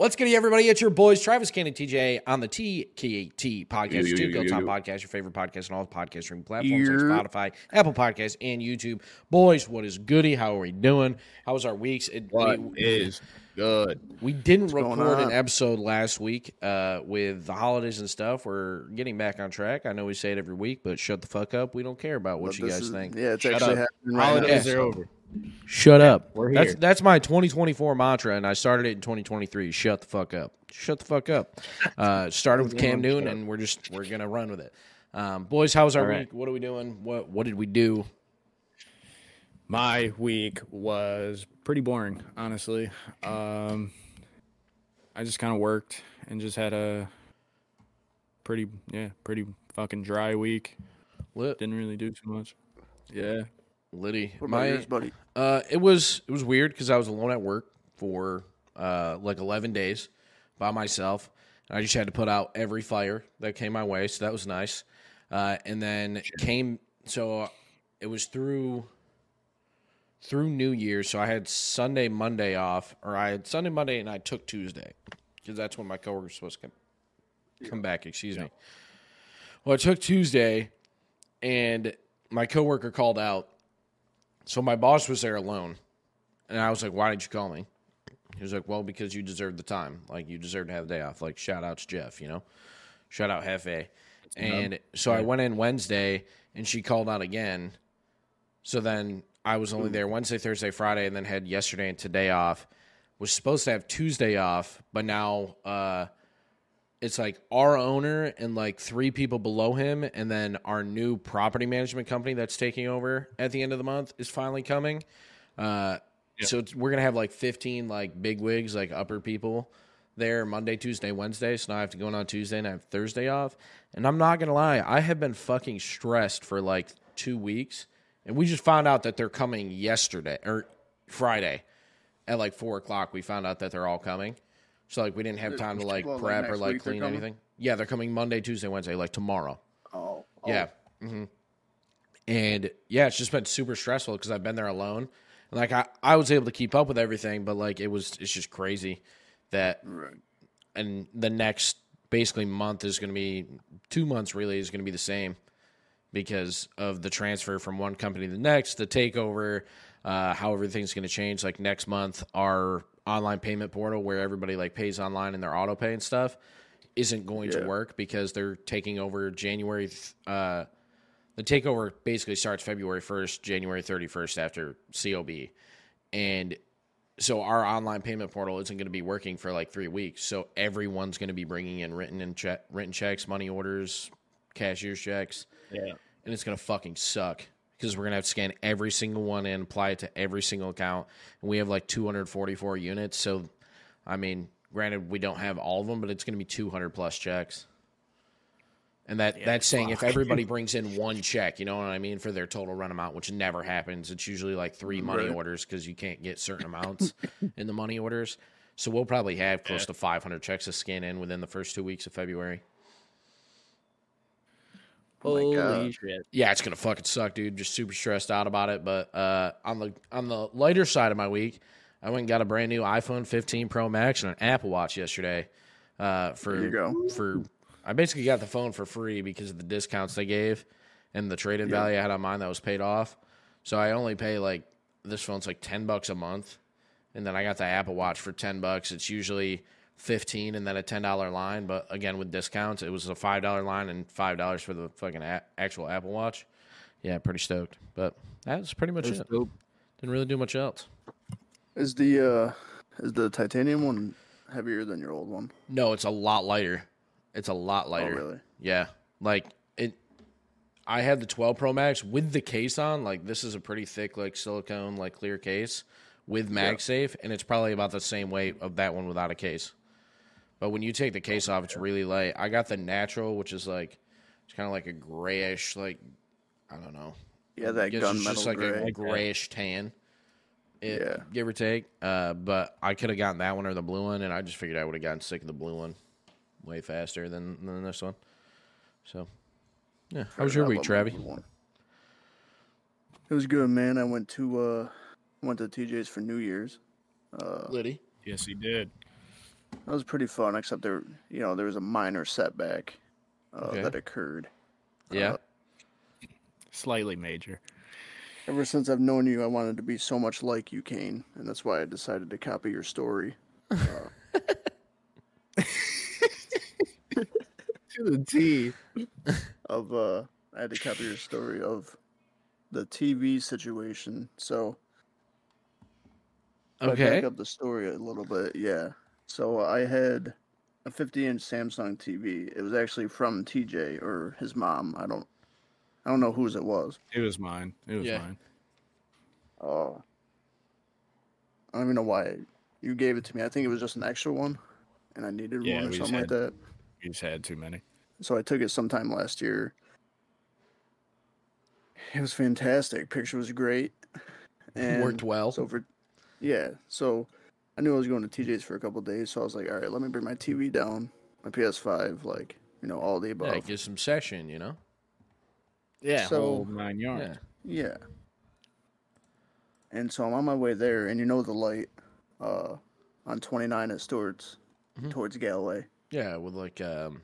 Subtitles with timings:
[0.00, 0.66] What's good, everybody?
[0.66, 4.48] It's your boys, Travis and TJ on the TKT podcast, yo, Two yo, Go yo,
[4.48, 4.72] Time yo.
[4.72, 6.94] podcast, your favorite podcast on all podcast streaming platforms Yeah.
[6.94, 9.02] like Spotify, Apple Podcasts, and YouTube.
[9.28, 10.34] Boys, what is goody?
[10.36, 11.16] How are we doing?
[11.44, 12.08] How was our weeks?
[12.08, 13.20] It, What we, is
[13.56, 14.00] good?
[14.22, 18.46] we didn't going record an episode last week uh, with the holidays and stuff.
[18.46, 19.84] We're getting back on track.
[19.84, 21.74] I know we say it every week, but shut the fuck up.
[21.74, 23.16] We don't care about what But you guys is- think.
[23.16, 23.78] Yeah, it's Shut actually up.
[23.80, 24.24] happening right.
[24.24, 24.72] Holidays Yeah.
[24.72, 25.08] are over.
[25.66, 26.34] Shut up.
[26.34, 26.80] We're That's here.
[26.80, 29.70] that's my 2024 mantra, and I started it in 2023.
[29.70, 30.52] Shut the fuck up.
[30.70, 31.60] Shut the fuck up.
[31.98, 34.72] Uh, started with Cam Newton, and we're just we're gonna run with it.
[35.12, 36.20] Um, boys, how was our All right.
[36.20, 36.32] week?
[36.32, 37.02] What are we doing?
[37.04, 38.04] What what did we do?
[39.68, 42.90] My week was pretty boring, honestly.
[43.22, 43.92] Um,
[45.14, 47.08] I just kind of worked and just had a
[48.44, 50.76] pretty, yeah, pretty fucking dry week.
[51.34, 52.56] Lit, Didn't really do too much.
[53.12, 53.42] Yeah.
[53.92, 54.34] Liddy.
[54.38, 55.12] What about My yours, buddy?
[55.36, 57.66] uh, it was it was weird because I was alone at work
[57.96, 58.44] for
[58.76, 60.08] uh like 11 days
[60.58, 61.30] by myself.
[61.68, 64.32] And I just had to put out every fire that came my way, so that
[64.32, 64.84] was nice.
[65.30, 67.48] Uh, and then came so
[68.00, 68.84] it was through
[70.22, 71.08] through New Year's.
[71.08, 74.92] So I had Sunday, Monday off, or I had Sunday, Monday, and I took Tuesday
[75.36, 78.06] because that's when my coworker was supposed to come, come back.
[78.06, 78.50] Excuse me.
[79.64, 80.70] Well, I took Tuesday,
[81.42, 81.94] and
[82.30, 83.48] my coworker called out.
[84.50, 85.76] So my boss was there alone,
[86.48, 87.66] and I was like, "Why did you call me?"
[88.36, 90.00] He was like, "Well, because you deserve the time.
[90.08, 91.22] Like you deserve to have the day off.
[91.22, 92.42] Like shout out to Jeff, you know,
[93.08, 93.86] shout out Hefe."
[94.36, 97.70] And so I went in Wednesday, and she called out again.
[98.64, 102.30] So then I was only there Wednesday, Thursday, Friday, and then had yesterday and today
[102.30, 102.66] off.
[103.20, 106.06] Was supposed to have Tuesday off, but now uh,
[107.00, 111.66] it's like our owner and like three people below him, and then our new property
[111.66, 115.02] management company that's taking over at the end of the month is finally coming.
[115.56, 115.98] Uh,
[116.42, 119.70] So it's, we're gonna have like fifteen like big wigs, like upper people
[120.16, 121.56] there Monday, Tuesday, Wednesday.
[121.56, 123.56] So now I have to go in on Tuesday and I have Thursday off.
[123.94, 127.86] And I'm not gonna lie, I have been fucking stressed for like two weeks,
[128.24, 130.66] and we just found out that they're coming yesterday or
[131.08, 131.62] Friday
[132.26, 133.12] at like four o'clock.
[133.12, 134.36] We found out that they're all coming.
[134.90, 137.36] So like we didn't have time to like well, like, prep or like clean anything.
[137.56, 139.58] Yeah, they're coming Monday, Tuesday, Wednesday, like tomorrow.
[139.94, 140.48] Oh, oh.
[140.48, 140.66] Yeah.
[141.00, 141.24] hmm
[142.26, 145.08] And yeah, it's just been super stressful because I've been there alone.
[145.52, 148.16] And like I, I was able to keep up with everything, but like it was
[148.20, 149.00] it's just crazy
[149.52, 150.14] that Right.
[150.74, 151.76] and the next
[152.10, 153.46] basically month is gonna be
[153.90, 155.36] two months really is gonna be the same
[156.12, 159.62] because of the transfer from one company to the next, the takeover,
[160.04, 161.44] uh, how everything's going to change.
[161.44, 165.74] Like next month, our online payment portal where everybody like pays online and their auto
[165.74, 166.36] pay and stuff
[166.96, 169.88] isn't going to work because they're taking over January.
[169.88, 170.64] th- Uh,
[171.36, 175.30] the takeover basically starts February first, January thirty first after COB,
[176.12, 176.56] and
[177.18, 180.22] so our online payment portal isn't going to be working for like three weeks.
[180.22, 184.10] So everyone's going to be bringing in written and che- written checks, money orders,
[184.54, 185.92] cashier's checks Yeah.
[186.24, 187.42] and it's gonna fucking suck
[187.80, 190.68] because we're gonna have to scan every single one and apply it to every single
[190.68, 191.06] account.
[191.40, 193.48] And we have like 244 units, so
[194.06, 197.16] I mean, granted, we don't have all of them, but it's gonna be 200 plus
[197.16, 197.66] checks.
[199.06, 202.18] And that that's saying if everybody brings in one check, you know what I mean,
[202.20, 204.10] for their total run amount, which never happens.
[204.10, 205.34] It's usually like three money Right.
[205.34, 207.14] orders because you can't get certain amounts
[207.56, 208.36] in the money orders.
[208.76, 211.82] So we'll probably have close to 500 checks to scan in within the first two
[211.82, 212.62] weeks of February.
[215.22, 216.26] Oh my Holy shit.
[216.32, 217.56] yeah, it's gonna fucking suck, dude.
[217.56, 218.84] Just super stressed out about it.
[218.84, 221.60] But uh, on the on the lighter side of my week,
[222.02, 224.96] I went and got a brand new iPhone 15 Pro Max and an Apple Watch
[224.96, 225.48] yesterday.
[225.98, 227.08] Uh, for There you go.
[227.10, 227.42] for
[227.84, 230.64] I basically got the phone for free because of the discounts they gave
[231.12, 233.16] and the trade-in value I had on mine that was paid off.
[233.64, 234.62] So I only pay like
[235.04, 236.56] this phone's like ten bucks a month,
[237.14, 238.90] and then I got the Apple Watch for ten bucks.
[238.92, 239.64] It's usually
[240.00, 243.42] fifteen and then a ten dollar line, but again with discounts, it was a five
[243.42, 246.46] dollar line and five dollars for the fucking a- actual Apple Watch.
[247.02, 247.76] Yeah, pretty stoked.
[247.94, 248.14] But
[248.44, 249.30] that's pretty much That's it.
[249.30, 249.50] dope.
[250.00, 250.86] Didn't really do much else.
[251.76, 252.52] Is the uh
[253.04, 254.14] is the titanium one
[254.52, 255.50] heavier than your old one?
[255.68, 256.84] No, it's a lot lighter.
[257.34, 258.12] It's a lot lighter.
[258.18, 258.40] Oh, really?
[258.58, 258.86] Yeah,
[259.20, 259.46] like
[259.76, 259.94] it.
[260.86, 263.04] I had the 12 Pro Max with the case on.
[263.04, 265.84] Like this is a pretty thick, like silicone, like clear case
[266.26, 269.72] with MagSafe, and it's probably about the same weight of that one without a case.
[270.60, 272.34] But when you take the case off, it's really light.
[272.36, 273.98] I got the natural, which is like
[274.44, 275.98] it's kind of like a grayish, like
[276.70, 277.14] I don't know.
[277.56, 278.84] Yeah, that guess it's gunmetal just like gray.
[278.84, 279.92] a grayish tan.
[280.80, 281.16] It, Yeah.
[281.32, 281.86] give or take.
[282.00, 284.56] Uh, but I could have gotten that one or the blue one, and I just
[284.56, 285.94] figured I would have gotten sick of the blue one
[286.64, 288.14] way faster than than this one.
[289.04, 289.28] So,
[290.10, 290.24] yeah.
[290.36, 291.42] How was your week, love Travi?
[293.30, 293.96] It was good, man.
[293.96, 294.88] I went to uh
[295.42, 296.80] went to TJ's for New Year's.
[297.32, 298.00] Uh, Liddy.
[298.26, 298.90] Yes, he did.
[299.72, 300.56] That was pretty fun.
[300.56, 302.98] Except there, you know, there was a minor setback
[303.54, 303.82] uh, Okay.
[303.82, 304.48] that occurred.
[305.10, 305.32] Yeah.
[305.32, 305.36] Uh,
[306.72, 307.60] Slightly major.
[308.48, 311.46] Ever since I've known you, I wanted to be so much like you, Kane, and
[311.46, 313.34] that's why I decided to copy your story.
[317.96, 318.72] To the T.
[319.68, 320.24] Of uh,
[320.56, 321.96] I had to copy your story of
[322.72, 324.28] the TV situation.
[324.36, 324.76] So
[326.80, 327.10] if I Okay.
[327.10, 328.56] back up the story a little bit.
[328.56, 328.88] Yeah.
[329.30, 330.34] So I had
[330.86, 332.48] a 50-inch Samsung TV.
[332.56, 334.96] It was actually from TJ or his mom.
[334.98, 335.24] I don't,
[336.04, 336.98] I don't know whose it was.
[337.14, 337.72] It was mine.
[337.86, 338.18] It was Yeah.
[338.18, 338.38] mine.
[339.60, 340.02] Oh.
[341.72, 342.38] I don't even know why
[342.80, 343.44] you gave it to me.
[343.44, 344.58] I think it was just an extra one,
[345.14, 346.52] and I needed Yeah, one or we just something like that.
[347.00, 347.82] We just had too many.
[348.20, 349.74] So I took it sometime last year.
[352.14, 353.10] It was fantastic.
[353.10, 353.92] Picture was great.
[354.74, 355.52] And Worked well.
[355.52, 355.84] So for
[356.40, 357.28] yeah, so
[357.80, 359.70] I knew I was going to TJ's for a couple days, so I was like,
[359.70, 361.10] all right, let me bring my TV down,
[361.42, 363.54] my PS5, like you know, all the above.
[363.54, 364.76] Yeah, get some session, you know?
[366.02, 367.38] Yeah, So- whole nine yards.
[367.64, 367.82] Yeah.
[367.84, 367.96] Yeah.
[369.92, 371.88] And so I'm on my way there, and you know the light
[372.38, 372.76] uh,
[373.24, 374.58] on 29 at Stewart's
[375.00, 375.10] Mhm.
[375.10, 375.86] towards Galway.
[376.10, 377.22] Yeah, with like um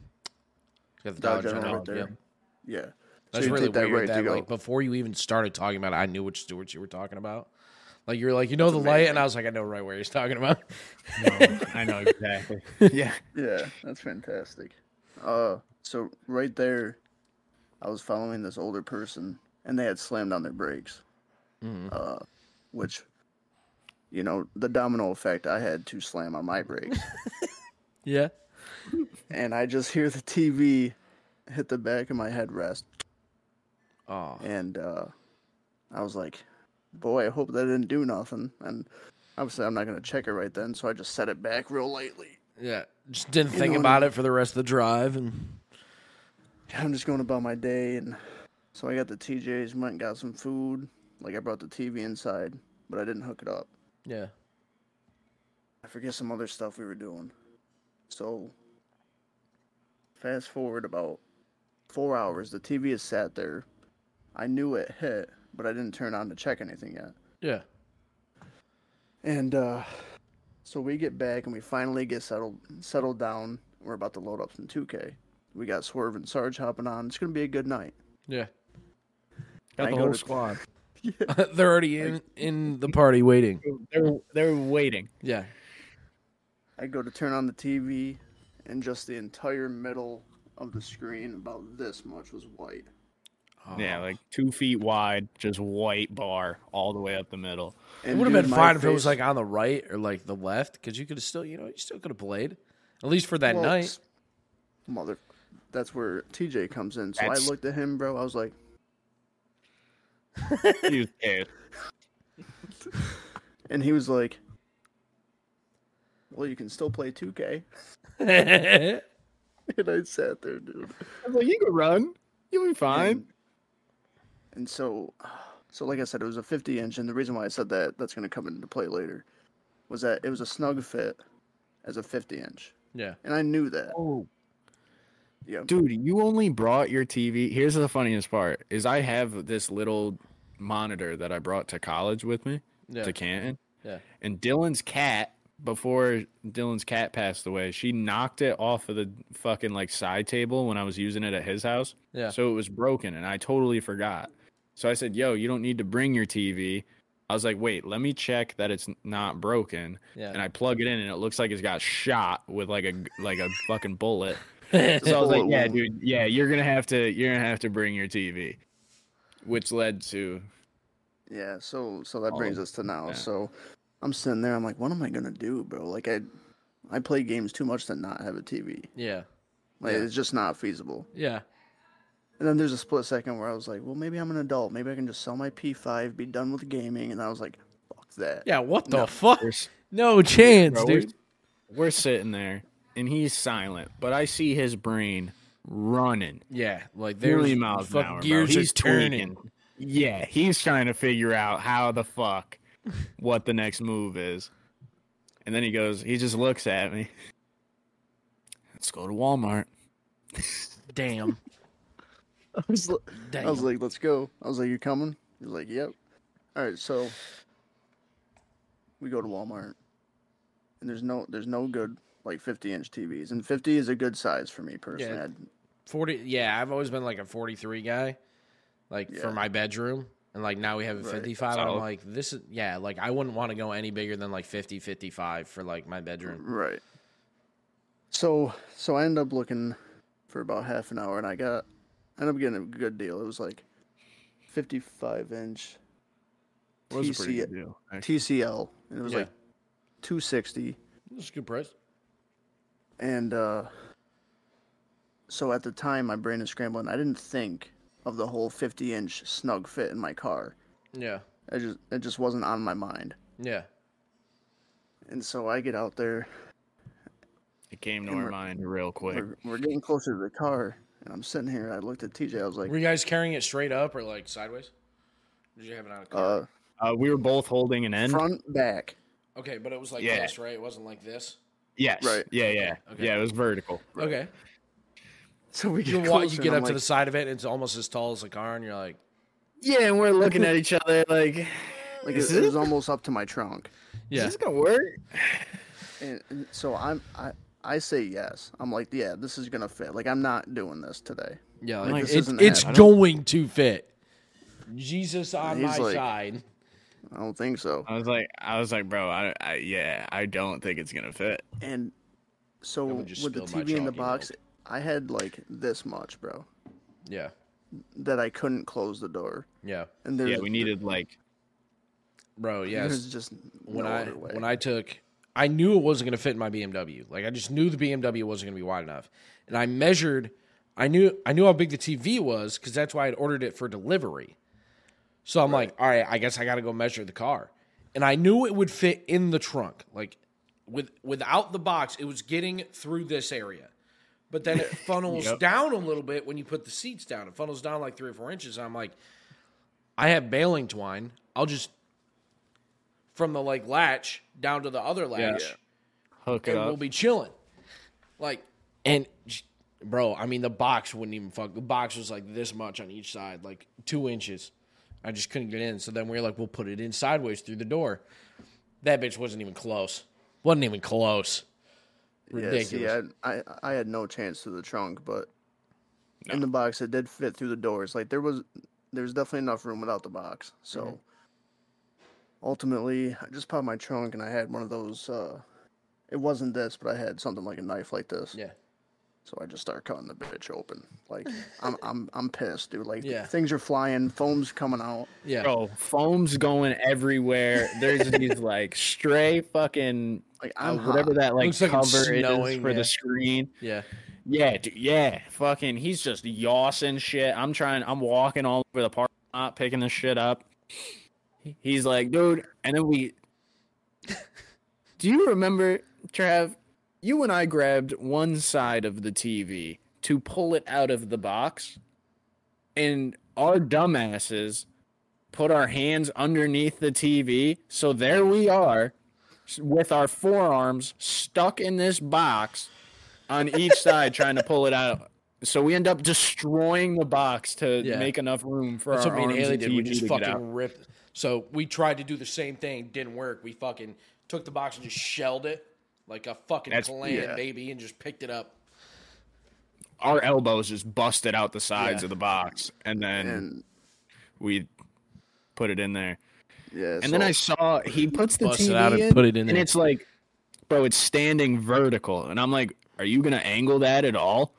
[1.05, 1.76] got the Dollar Dollar General General.
[1.76, 1.97] right there.
[2.64, 2.81] Yeah.
[2.87, 2.91] Yeah.
[3.31, 4.35] That's you really take that weird right to that go.
[4.37, 7.19] like before you even started talking about it, I knew which Stewart's you were talking
[7.19, 7.50] about.
[8.06, 9.19] Like you're like, you know That's the light, and.
[9.19, 10.58] I was like, I know right where he's talking about.
[11.25, 12.61] No, I know exactly.
[12.93, 13.12] yeah.
[13.35, 14.70] Yeah, that's fantastic.
[15.25, 16.99] Uh, so right there,
[17.82, 21.03] I was following this older person, and they had slammed on their brakes.
[21.64, 21.88] Mhm.
[21.91, 22.19] Uh,
[22.73, 23.03] which,
[24.11, 25.47] you know, the domino effect.
[25.47, 26.99] I had to slam on my brakes,
[28.05, 28.29] Yeah.
[29.31, 30.93] and I just hear the TV
[31.50, 32.85] hit the back of my headrest,
[34.09, 34.38] Oh.
[34.44, 35.06] and uh,
[35.93, 36.38] I was like,
[37.01, 38.89] "Boy, I hope that didn't do nothing." And
[39.39, 41.91] obviously, I'm not gonna check it right then, so I just set it back real
[41.91, 42.39] lightly.
[42.61, 42.85] Yeah.
[43.11, 45.59] Just didn't You think about it for the rest of the drive and
[46.75, 48.17] I'm just going about my day, and
[48.73, 50.89] so I got the TJ's, went and got some food.
[51.21, 52.55] Like I brought the TV inside,
[52.91, 53.69] but I didn't hook it up.
[54.05, 54.27] yeah.
[55.85, 57.31] I forget some other stuff we were doing.
[58.09, 58.51] So
[60.17, 61.21] fast forward about
[61.89, 63.65] four hours, the TV is sat there.
[64.35, 67.12] I knew it hit, but I didn't turn on to check anything yet.
[67.41, 67.61] Yeah.
[69.25, 69.82] And uh,
[70.64, 73.58] so we get back and we finally get settled settled down.
[73.81, 75.12] We're about to load up some 2K.
[75.55, 77.06] We got Swerve and Sarge hopping on.
[77.06, 77.94] It's gonna be a good night.
[78.29, 78.47] Yeah.
[79.76, 80.58] Got I the go whole to- squad.
[81.55, 83.61] They're already in in the party waiting.
[83.93, 85.09] They're they're waiting.
[85.23, 85.44] Yeah.
[86.79, 88.19] I go to turn on the TV,
[88.67, 90.23] and just the entire middle
[90.59, 92.85] of the screen, about this much, was white.
[93.69, 94.03] Oh, yeah, Oh.
[94.03, 97.75] like two feet wide, just white bar all the way up the middle.
[98.05, 100.25] it would have been my fine if it was like on the right or like
[100.27, 102.57] the left, because you could have still, you know, you still could have played,
[103.03, 103.99] at least for that Well, night.
[104.87, 105.19] Mother,
[105.73, 107.13] that's where TJ comes in.
[107.13, 108.17] So That's- I looked at him, bro.
[108.17, 108.53] I was like,
[110.89, 111.49] He was scared.
[113.71, 114.39] and he was like,
[116.31, 117.62] "Well, you can still play 2K."
[119.79, 120.91] And I sat there, dude.
[121.25, 122.15] I was like, you can run.
[122.53, 123.11] You'll be fine.
[123.11, 123.26] And,
[124.57, 125.13] and so,
[125.71, 127.69] so like I said, it was a 50 inch, and the reason why I said
[127.69, 129.25] that that's going to come into play later
[129.89, 131.21] was that it was a snug fit
[131.85, 133.15] as a 50 inch, Yeah.
[133.25, 133.93] and I knew that.
[133.97, 134.27] Oh,
[135.47, 137.53] Yeah, dude, you only brought your TV.
[137.53, 140.19] Here's the funniest part: is I have this little
[140.59, 143.05] monitor that I brought to college with me Yeah.
[143.05, 143.59] to Canton.
[143.85, 143.99] Yeah.
[144.23, 149.73] And Dylan's cat, before Dylan's cat passed away, she knocked it off of the fucking
[149.73, 151.95] like side table when I was using it at his house.
[152.13, 152.31] Yeah.
[152.31, 154.31] So it was broken, and I totally forgot.
[154.76, 156.85] So I said, "Yo, you don't need to bring your TV."
[157.28, 160.28] I was like, "Wait, let me check that it's not broken." Yeah.
[160.30, 162.92] And I plug it in, and it looks like it's got shot with like a
[163.21, 164.37] like a fucking bullet.
[164.73, 167.71] So I was like, "Yeah, dude, yeah, you're gonna have to you're gonna have to
[167.71, 168.56] bring your TV,"
[169.45, 170.42] which led to
[171.30, 171.59] yeah.
[171.61, 173.09] So, so that brings us to now.
[173.09, 173.14] yeah.
[173.14, 173.49] So,
[174.02, 174.54] I'm sitting there.
[174.56, 175.88] I'm like, what am I gonna do, bro?
[175.88, 176.21] Like, I,
[176.90, 178.85] I play games too much to not have a TV.
[178.97, 179.23] yeah.
[179.80, 179.99] Like, Yeah.
[180.00, 181.06] it's just not feasible.
[181.14, 181.40] Yeah.
[182.38, 184.73] And then there's a split second where I was like, well, maybe I'm an adult.
[184.73, 187.11] Maybe I can just sell my P5, be done with gaming.
[187.12, 187.57] And I was like,
[187.95, 188.43] fuck that.
[188.47, 188.59] Yeah.
[188.59, 189.07] What the No.
[189.07, 189.43] fuck?
[189.43, 189.52] we're,
[189.90, 191.14] No chance, bro, we're, dude.
[191.75, 192.62] we're sitting there,
[192.95, 195.33] and he's silent, but I see his brain
[195.66, 196.43] running.
[196.50, 196.83] Yeah.
[196.95, 198.21] Like there's 30 miles an fuck hour.
[198.21, 198.28] bro.
[198.28, 199.35] gears He's are turning.
[199.35, 199.50] tweaking.
[199.78, 202.59] Yeah, he's trying to figure out how the fuck
[203.19, 204.50] what the next move is.
[205.47, 207.09] And then he goes, he just looks at me.
[208.75, 209.64] Let's go to Walmart.
[210.95, 211.38] Damn.
[212.61, 212.91] I was,
[213.31, 213.47] Damn.
[213.47, 214.31] I was like, let's go.
[214.43, 215.15] I was like, you coming?
[215.39, 215.91] He's like, yep.
[216.57, 217.09] All right, so
[219.01, 219.75] we go to Walmart,
[220.81, 224.17] and there's no there's no good like 50 inch TVs, and 50 is a good
[224.17, 225.15] size for me personally.
[225.15, 225.29] Yeah.
[225.89, 228.17] 40 yeah i've always been like a 43 guy
[228.91, 231.13] like for my bedroom and like now we have a Right.
[231.13, 234.17] 55 and i'm like this is yeah like i wouldn't want to go any bigger
[234.17, 236.81] than like 50 55 for like my bedroom Right.
[238.11, 239.77] So so I end up looking
[240.27, 241.67] for about half an hour, and I got
[242.18, 243.20] ended up getting a good deal.
[243.20, 243.64] It was like
[244.49, 245.76] 55 inch
[246.90, 247.78] It was a pretty TC good deal.
[247.94, 249.18] TCL, and it was Yeah.
[249.20, 249.30] like
[250.02, 250.76] 260.
[251.12, 251.70] that's a good price
[252.99, 253.64] And uh,
[255.28, 256.88] so at the time, my brain is scrambling.
[256.88, 257.73] I didn't think
[258.04, 260.54] of the whole 50 inch snug fit in my car.
[260.92, 261.18] yeah
[261.52, 263.14] It just it just wasn't on my mind.
[263.38, 263.62] yeah
[265.08, 266.28] And so I get out there.
[267.73, 269.16] It came to And our mind real quick.
[269.16, 271.73] We're, we're getting closer to the car, and I'm sitting here.
[271.73, 272.43] I looked at TJ.
[272.43, 274.71] I was like, were you guys carrying it straight up or like sideways
[275.57, 276.49] did you have it on a car
[276.83, 278.13] uh, Uh, we were both holding an end.
[278.13, 278.97] front back.
[279.37, 280.21] okay but it was like Yeah.
[280.21, 281.39] this right it wasn't like this
[281.79, 282.03] Yes.
[282.07, 282.25] Right.
[282.31, 282.77] Yeah, yeah.
[282.93, 283.05] Okay.
[283.05, 283.81] Yeah, it was vertical.
[283.99, 284.29] okay
[285.51, 287.07] So we you, get wa- closer, you and get I'm up to like, the side
[287.09, 288.97] of it and it's almost as tall as the car and you're like
[289.63, 291.47] Yeah, and we're looking at each other like,
[292.05, 292.47] like Is it, it it?
[292.47, 293.71] was almost up to my trunk.
[293.95, 294.83] is yeah this gonna work?
[296.01, 297.33] And, and so I'm I
[297.66, 298.52] I say yes.
[298.61, 299.94] I'm like, yeah, this is gonna fit.
[299.94, 301.37] Like I'm not doing this today.
[301.62, 302.76] yeah Like, like, this it's, isn't it's happening.
[302.90, 303.90] going to fit
[304.75, 306.42] jesus on He's my like- side
[307.14, 307.85] I don't think so.
[307.87, 311.12] I was like, I was like, bro, I, I yeah, I don't think it's gonna
[311.12, 311.40] fit.
[311.62, 311.92] And
[312.62, 314.32] so with the TV in the chalky box,
[314.66, 316.44] I had like this much, bro,
[317.08, 317.28] yeah
[317.96, 319.46] that I couldn't close the door.
[319.62, 321.16] yeah And there's yeah, we needed like,
[322.38, 323.32] bro yes there's just
[323.64, 324.30] when no I way.
[324.35, 324.99] when I took
[325.37, 327.05] I knew it wasn't going to fit in my BMW.
[327.11, 329.11] Like I just knew the BMW wasn't going to be wide enough.
[329.47, 330.31] And I measured
[330.76, 333.57] I knew I knew how big the TV was cuz that's why I'd ordered it
[333.57, 334.37] for delivery.
[335.25, 337.50] So I'm like, all right, I guess I got to go measure the car.
[337.95, 339.85] And I knew it would fit in the trunk.
[339.95, 340.16] Like
[340.66, 343.69] with without the box, it was getting through this area.
[344.31, 345.38] But then it funnels Yep.
[345.38, 347.28] down a little bit when you put the seats down.
[347.28, 348.59] It funnels down like 3 or 4 inches.
[348.59, 348.93] I'm like
[349.99, 351.12] I have baling twine.
[351.35, 351.71] I'll just
[353.16, 355.54] from the like latch down to the other latch, Yeah.
[356.25, 356.66] hook it and up.
[356.66, 357.32] we'll be chilling.
[358.18, 358.42] Like,
[358.85, 359.06] and
[359.85, 361.54] bro, I mean, the box wouldn't even fuck.
[361.54, 364.52] The box was like this much on each side, like two inches.
[365.04, 365.78] I just couldn't get in.
[365.78, 368.00] So then we were like, we'll put it in sideways through the door.
[368.85, 370.04] That bitch wasn't even close.
[370.42, 371.42] wasn't even close.
[372.30, 372.73] Ridiculous.
[372.73, 375.26] Yeah, see, I, I I had no chance to the trunk, but
[376.30, 377.94] in the box it did fit through the doors.
[377.94, 378.42] Like there was
[378.92, 380.52] there's definitely enough room without the box.
[380.62, 380.96] So Mm-hmm.
[382.47, 385.09] Ultimately, I just popped my trunk and I had one of those.
[385.11, 385.41] uh
[386.11, 388.35] It wasn't this, but I had something like a knife like this.
[388.38, 388.50] yeah.
[389.25, 390.87] So I just started cutting the bitch open.
[391.09, 391.26] Like
[391.61, 392.87] I'm I'm I'm pissed, dude.
[392.87, 393.26] Like Yeah.
[393.26, 395.09] things are flying, foam's coming out.
[395.25, 395.43] Yeah.
[395.43, 397.69] Bro, foam's going everywhere.
[397.81, 402.12] There's these like stray fucking Like uh, I'm whatever that like Looks like it's cover
[402.15, 402.76] it is snowing, for yeah.
[402.76, 403.50] the screen.
[403.61, 403.83] Yeah.
[404.29, 407.33] Yeah, dude, yeah, fucking, he's just yawsing shit.
[407.37, 410.43] I'm trying, I'm walking all over the parking lot, picking this shit up.
[411.61, 413.12] He's like, dude, and then we.
[414.99, 415.81] Do you remember,
[416.12, 416.55] Trav?
[417.03, 421.19] You and I grabbed one side of the TV to pull it out of the
[421.19, 421.79] box,
[422.76, 424.65] and our dumbasses
[425.33, 427.59] put our hands underneath the TV.
[427.69, 428.95] So there we are
[429.61, 432.69] with our forearms stuck in this box
[433.29, 435.11] on each side trying to pull it out.
[435.43, 437.99] So we end up destroying the box to Yeah.
[437.99, 439.73] make enough room for That's our what me and arms Haley and did.
[439.73, 440.33] We just to get out.
[440.33, 440.88] fucking ripped.
[441.16, 442.90] So we tried to do the same thing.
[442.92, 443.40] Didn't work.
[443.42, 443.94] We fucking
[444.28, 445.64] took the box and just shelled it
[446.06, 447.35] like a fucking That's- clan yeah.
[447.35, 448.54] baby and just picked it up.
[449.99, 452.06] Our elbows just busted out the sides Yeah.
[452.06, 453.64] of the box, and then and
[454.38, 454.66] we
[455.54, 456.18] put it in there.
[456.70, 457.00] yeah.
[457.02, 459.49] And then I saw he puts the Bust TV out and in, put it in
[459.49, 459.62] and there.
[459.62, 460.06] it's like,
[460.68, 464.52] bro, it's standing vertical, and I'm like, are you gonna angle that at all?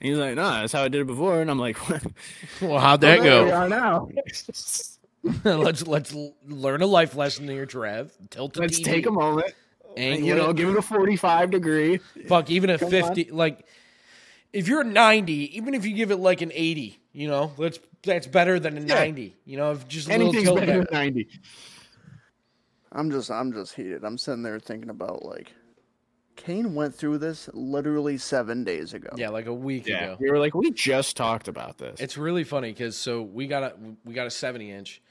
[0.00, 2.02] And he's like, no, that's how I did it before, and I'm like, what?
[2.62, 3.54] Well, how'd that There we go?
[3.54, 4.08] are now.
[5.44, 6.14] let's let's
[6.46, 8.12] learn a life lesson here, Trev.
[8.30, 9.52] Tilt the Let's TV, take a moment.
[9.96, 10.56] angle You know, it.
[10.56, 11.98] give it a 45 degree.
[12.26, 12.90] Fuck, even a Come on.
[12.90, 13.30] fifty.
[13.30, 13.66] Like,
[14.52, 17.78] if you're a ninety, even if you give it like an eighty, you know, that's
[18.02, 19.36] that's better than a ninety.
[19.44, 21.28] You know, if just a little Anything's tilt better than 90.
[22.92, 24.04] I'm just I'm just heated.
[24.04, 25.52] I'm sitting there thinking about like
[26.36, 29.10] Kane went through this literally seven days ago.
[29.16, 30.16] Yeah, like a week Yeah, ago.
[30.20, 32.00] we were like, we just talked about this.
[32.00, 35.02] It's really funny because so we got a we got a seventy inch,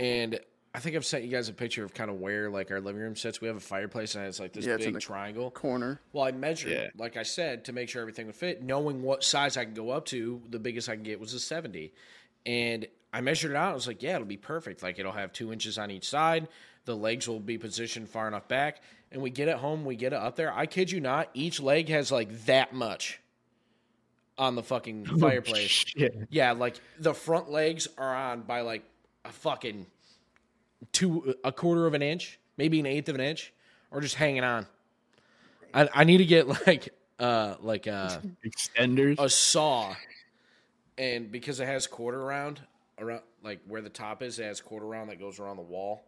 [0.00, 0.40] and
[0.74, 3.02] I think I've sent you guys a picture of kind of where like our living
[3.02, 3.40] room sits.
[3.40, 5.50] We have a fireplace and it's like this Yeah, it's in big the triangle.
[5.50, 6.00] Corner.
[6.12, 6.88] Well, I measured, Yeah.
[6.96, 8.62] like I said, to make sure everything would fit.
[8.62, 11.40] Knowing what size I can go up to, the biggest I can get was a
[11.40, 11.92] 70.
[12.46, 13.72] And I measured it out.
[13.72, 14.80] I was like, yeah, it'll be perfect.
[14.82, 16.46] Like it'll have two inches on each side.
[16.84, 18.80] The legs will be positioned far enough back.
[19.10, 19.84] And we get it home.
[19.84, 20.52] We get it up there.
[20.52, 21.30] I kid you not.
[21.34, 23.20] Each leg has like that much
[24.38, 25.68] on the fucking oh, fireplace.
[25.70, 26.14] Shit.
[26.30, 28.84] Yeah, like the front legs are on by like
[29.24, 29.86] a fucking
[30.92, 33.52] two, a quarter of an inch, maybe an eighth of an inch,
[33.90, 34.66] or just hanging on.
[35.74, 39.16] I, I need to get like uh like a Extenders.
[39.18, 39.94] a saw,
[40.98, 42.60] and because it has quarter round
[42.98, 46.04] around like where the top is, it has quarter round that goes around the wall.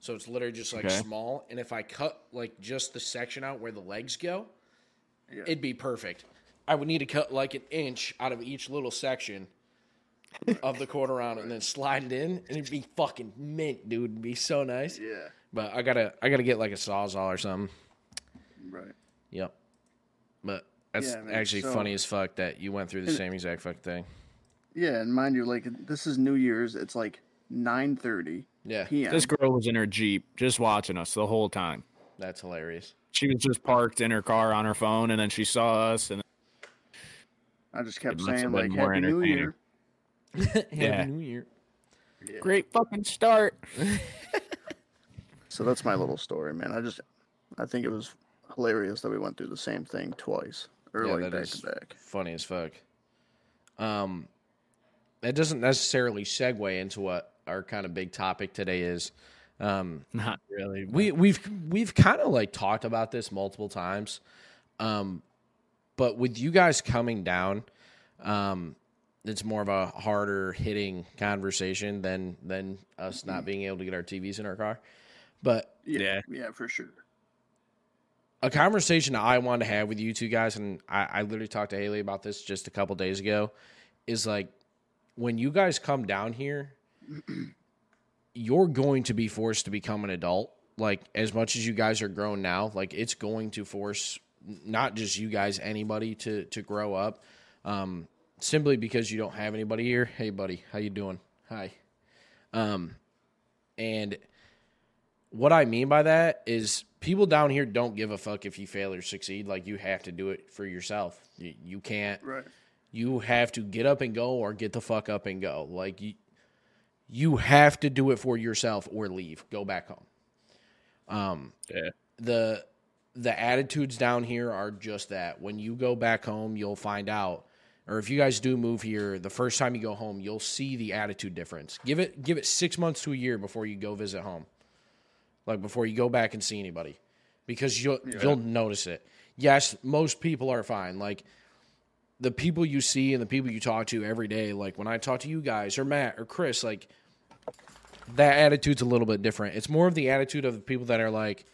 [0.00, 0.96] So it's literally just like Okay.
[0.96, 1.46] small.
[1.48, 4.46] And if I cut like just the section out where the legs go,
[5.32, 5.42] Yeah.
[5.42, 6.24] it'd be perfect.
[6.66, 9.46] I would need to cut like an inch out of each little section
[10.62, 14.10] of the quarter round and then slide it in, and it'd be fucking mint, dude.
[14.10, 14.98] It'd be so nice.
[14.98, 15.28] Yeah.
[15.52, 17.68] But I gotta, I gotta get like a sawzall or something.
[18.70, 18.92] Right.
[19.30, 19.54] Yep.
[20.44, 23.32] But that's Yeah, man, actually so- funny as fuck that you went through the same
[23.32, 24.04] exact fucking thing.
[24.74, 26.74] Yeah, and mind you, like this is New Year's.
[26.74, 27.20] It's like
[27.52, 29.10] 9:30 Yeah, p.m.
[29.12, 31.84] This girl was in her Jeep just watching us the whole time.
[32.18, 32.94] that's hilarious.
[33.10, 36.10] She was just parked in her car on her phone, and then she saw us,
[36.10, 36.22] and
[37.74, 39.52] I just kept It must have saying been like more Happy New entertaining.
[40.54, 40.66] Year.
[40.72, 40.96] Yeah.
[40.96, 41.46] Happy New Year.
[42.40, 43.54] great fucking start.
[45.48, 46.72] So that's my little story, man.
[46.72, 47.00] I just
[47.58, 48.14] I think it was
[48.54, 51.60] hilarious that we went through the same thing twice or Yeah, like that back is
[51.60, 51.94] to back.
[51.98, 52.72] funny as fuck.
[53.78, 54.28] Um,
[55.20, 59.12] that doesn't necessarily segue into what our kind of big topic today is.
[59.60, 60.86] Um, Not really.
[60.86, 64.20] but- we we've we've kind of like talked about this multiple times
[64.80, 65.20] um
[65.96, 67.62] but with you guys coming down
[68.22, 68.74] um
[69.24, 73.94] it's more of a harder hitting conversation than than us not being able to get
[73.94, 74.80] our TVs in our car
[75.42, 76.20] but Yeah.
[76.28, 76.90] Yeah, for sure.
[78.42, 81.70] a conversation I wanted to have with you two guys, and I, I literally talked
[81.70, 83.52] to Haley about this just a couple days ago,
[84.06, 84.48] is like
[85.14, 86.72] when you guys come down here,
[88.34, 90.52] you're going to be forced to become an adult.
[90.78, 94.94] Like as much as you guys are grown now, like it's going to force not
[94.94, 97.22] just you guys, anybody to to grow up.
[97.64, 98.08] Um,
[98.42, 100.04] simply because you don't have anybody here.
[100.04, 101.18] Hey, buddy, how you doing?
[101.48, 101.72] Hi.
[102.52, 102.96] Um,
[103.78, 104.16] and
[105.30, 108.66] what I mean by that is people down here don't give a fuck if you
[108.66, 109.46] fail or succeed.
[109.46, 111.18] Like you have to do it for yourself.
[111.36, 112.22] You, you can't.
[112.22, 112.44] Right.
[112.90, 115.66] You have to get up and go or get the fuck up and go.
[115.70, 116.14] Like you,
[117.08, 119.44] you have to do it for yourself or leave.
[119.50, 120.04] Go back home.
[121.08, 121.90] Um, Yeah.
[122.18, 122.64] the
[123.14, 125.40] the attitudes down here are just that.
[125.40, 127.46] When you go back home, you'll find out.
[127.92, 130.76] Or if you guys do move here, the first time you go home, you'll see
[130.76, 131.78] the attitude difference.
[131.84, 134.46] Give it give it six months to a year before you go visit home,
[135.44, 136.98] like before you go back and see anybody,
[137.44, 139.06] because you'll you'll notice it.
[139.36, 140.98] Yes, most people are fine.
[140.98, 141.22] Like
[142.18, 144.54] the people you see and the people you talk to every day.
[144.54, 146.88] Like when I talk to you guys or Matt or Chris, like
[148.14, 149.56] that attitude's a little bit different.
[149.56, 151.44] It's more of the attitude of the people that are like,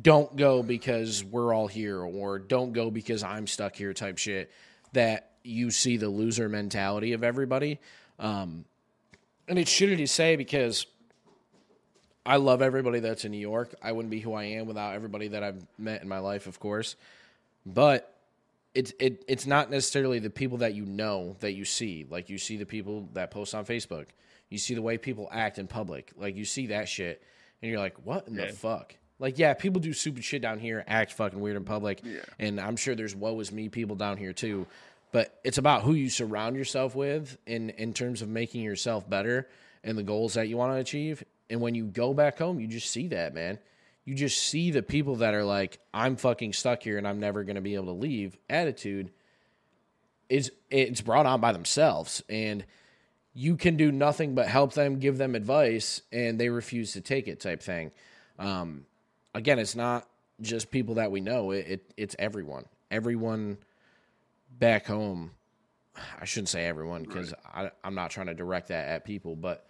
[0.00, 4.52] don't go because we're all here or don't go because I'm stuck here type shit
[4.92, 7.78] that you see the loser mentality of everybody.
[8.18, 8.64] Um,
[9.48, 10.86] and it's shitty to say because
[12.24, 13.74] I love everybody that's in New York.
[13.82, 16.60] I wouldn't be who I am without everybody that I've met in my life, of
[16.60, 16.96] course.
[17.66, 18.14] But
[18.74, 22.06] it's it it's not necessarily the people that you know that you see.
[22.08, 24.06] Like you see the people that post on Facebook.
[24.48, 26.12] You see the way people act in public.
[26.16, 27.22] Like you see that shit
[27.62, 28.94] and you're like, what in the fuck?
[29.18, 32.00] Like, yeah, people do stupid shit down here, act fucking weird in public.
[32.02, 32.20] yeah.
[32.38, 34.66] And I'm sure there's woe is me people down here too.
[35.12, 39.48] But it's about who you surround yourself with in in terms of making yourself better
[39.82, 41.24] and the goals that you want to achieve.
[41.48, 43.58] And when you go back home, you just see that, man.
[44.04, 47.44] You just see the people that are like, I'm fucking stuck here and I'm never
[47.44, 49.10] gonna be able to leave attitude
[50.30, 52.64] is it's brought on by themselves and
[53.34, 57.28] you can do nothing but help them give them advice and they refuse to take
[57.28, 57.90] it type thing
[58.38, 58.86] um,
[59.34, 60.08] again it's not
[60.40, 63.58] just people that we know it, it it's everyone everyone
[64.58, 65.30] back home
[66.20, 67.32] i shouldn't say everyone because
[67.84, 69.66] i'm not trying to direct that at people but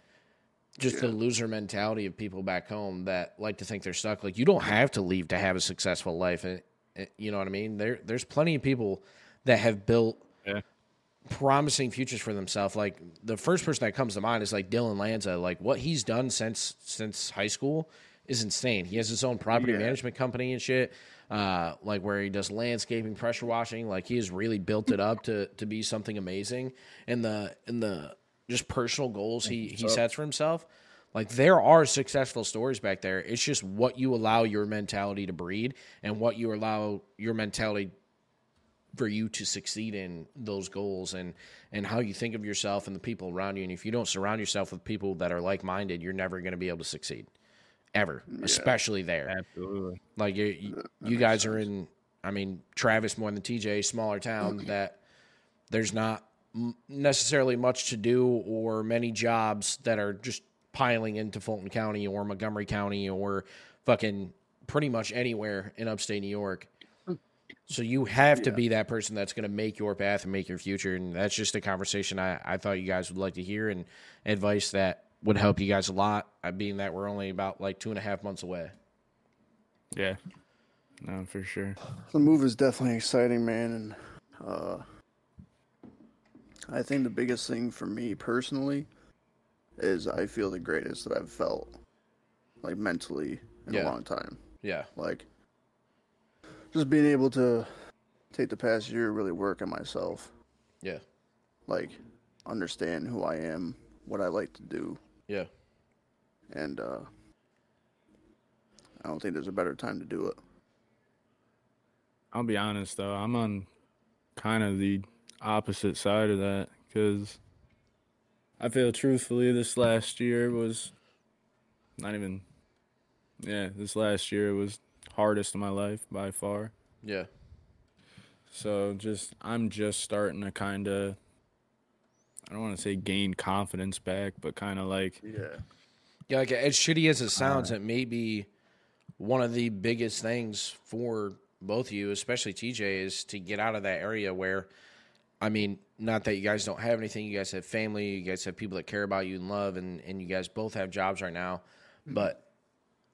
[0.78, 4.38] just the loser mentality of people back home that like to think they're stuck like
[4.38, 6.62] you don't have to leave to have a successful life and
[6.96, 9.02] and- you know what i mean there there's plenty of people
[9.44, 10.16] that have built
[10.46, 10.60] Yeah.
[11.30, 12.74] promising futures for themselves.
[12.76, 15.36] Like the first person that comes to mind is like Dylan Lanza.
[15.36, 17.88] Like what he's done since since high school
[18.26, 18.84] is insane.
[18.84, 19.78] He has his own property Yeah.
[19.78, 20.92] management company and shit.
[21.30, 23.88] Uh, like where he does landscaping, pressure washing.
[23.88, 26.72] Like he has really built it up to to be something amazing.
[27.06, 28.16] And the and the
[28.48, 30.66] just personal goals he he sets for himself.
[31.14, 33.20] Like there are successful stories back there.
[33.20, 37.90] It's just what you allow your mentality to breed and what you allow your mentality
[38.96, 41.34] for you to succeed in those goals and
[41.72, 44.08] and how you think of yourself and the people around you and if you don't
[44.08, 47.26] surround yourself with people that are like-minded you're never going to be able to succeed
[47.94, 50.00] ever especially there Absolutely.
[50.16, 51.88] like you, you, you guys are in.
[52.22, 54.98] I mean, Travis more than TJ, smaller town that
[55.70, 56.24] there's not
[56.88, 62.24] necessarily much to do or many jobs that are just piling into Fulton County or
[62.24, 63.44] Montgomery County or
[63.86, 64.32] fucking
[64.66, 66.66] pretty much anywhere in upstate New York.
[67.66, 70.48] So you have to be that person that's going to make your path and make
[70.48, 73.44] your future, and that's just a conversation I, I thought you guys would like to
[73.44, 73.84] hear and
[74.26, 76.28] advice that would help you guys a lot.
[76.42, 78.70] uh, Being that we're only about like two and a half months away.
[79.96, 80.16] Yeah.
[81.02, 81.74] No, for sure.
[82.12, 83.94] The move is definitely exciting, man, and
[84.46, 84.78] uh,
[86.70, 88.86] I think the biggest thing for me personally
[89.78, 91.74] is I feel the greatest that I've felt,
[92.62, 93.84] like mentally, in Yeah.
[93.84, 94.36] a long time.
[94.62, 95.24] Yeah, Like,
[96.72, 97.66] just being able to
[98.32, 100.30] take the past year really work on myself,
[100.82, 100.98] yeah,
[101.66, 101.90] like
[102.46, 104.98] understand who I am, what I like to do,
[105.30, 105.44] yeah.
[106.52, 106.98] and uh,
[109.04, 110.34] I don't think there's a better time to do it.
[112.32, 113.66] I'll be honest though, I'm on
[114.34, 115.02] kind of the
[115.40, 117.38] opposite side of that because
[118.60, 120.90] I feel truthfully this last year was
[121.96, 122.40] not even
[123.40, 124.80] yeah, this last year was
[125.14, 126.72] hardest of my life by far.
[127.02, 127.24] Yeah.
[128.50, 131.16] So just I'm just starting to kind of
[132.50, 135.56] I don't want to say gain confidence back, but kind of like Yeah.
[136.28, 137.76] Yeah, like as shitty as it sounds, uh.
[137.76, 138.46] it may be
[139.18, 143.74] one of the biggest things for both of you, especially TJ, is to get out
[143.74, 144.68] of that area where,
[145.40, 148.44] I mean, not that you guys don't have anything, you guys have family, you guys
[148.44, 151.20] have people that care about you and love, and, and you guys both have jobs
[151.20, 151.56] right now,
[152.06, 152.14] mm-hmm.
[152.14, 152.50] but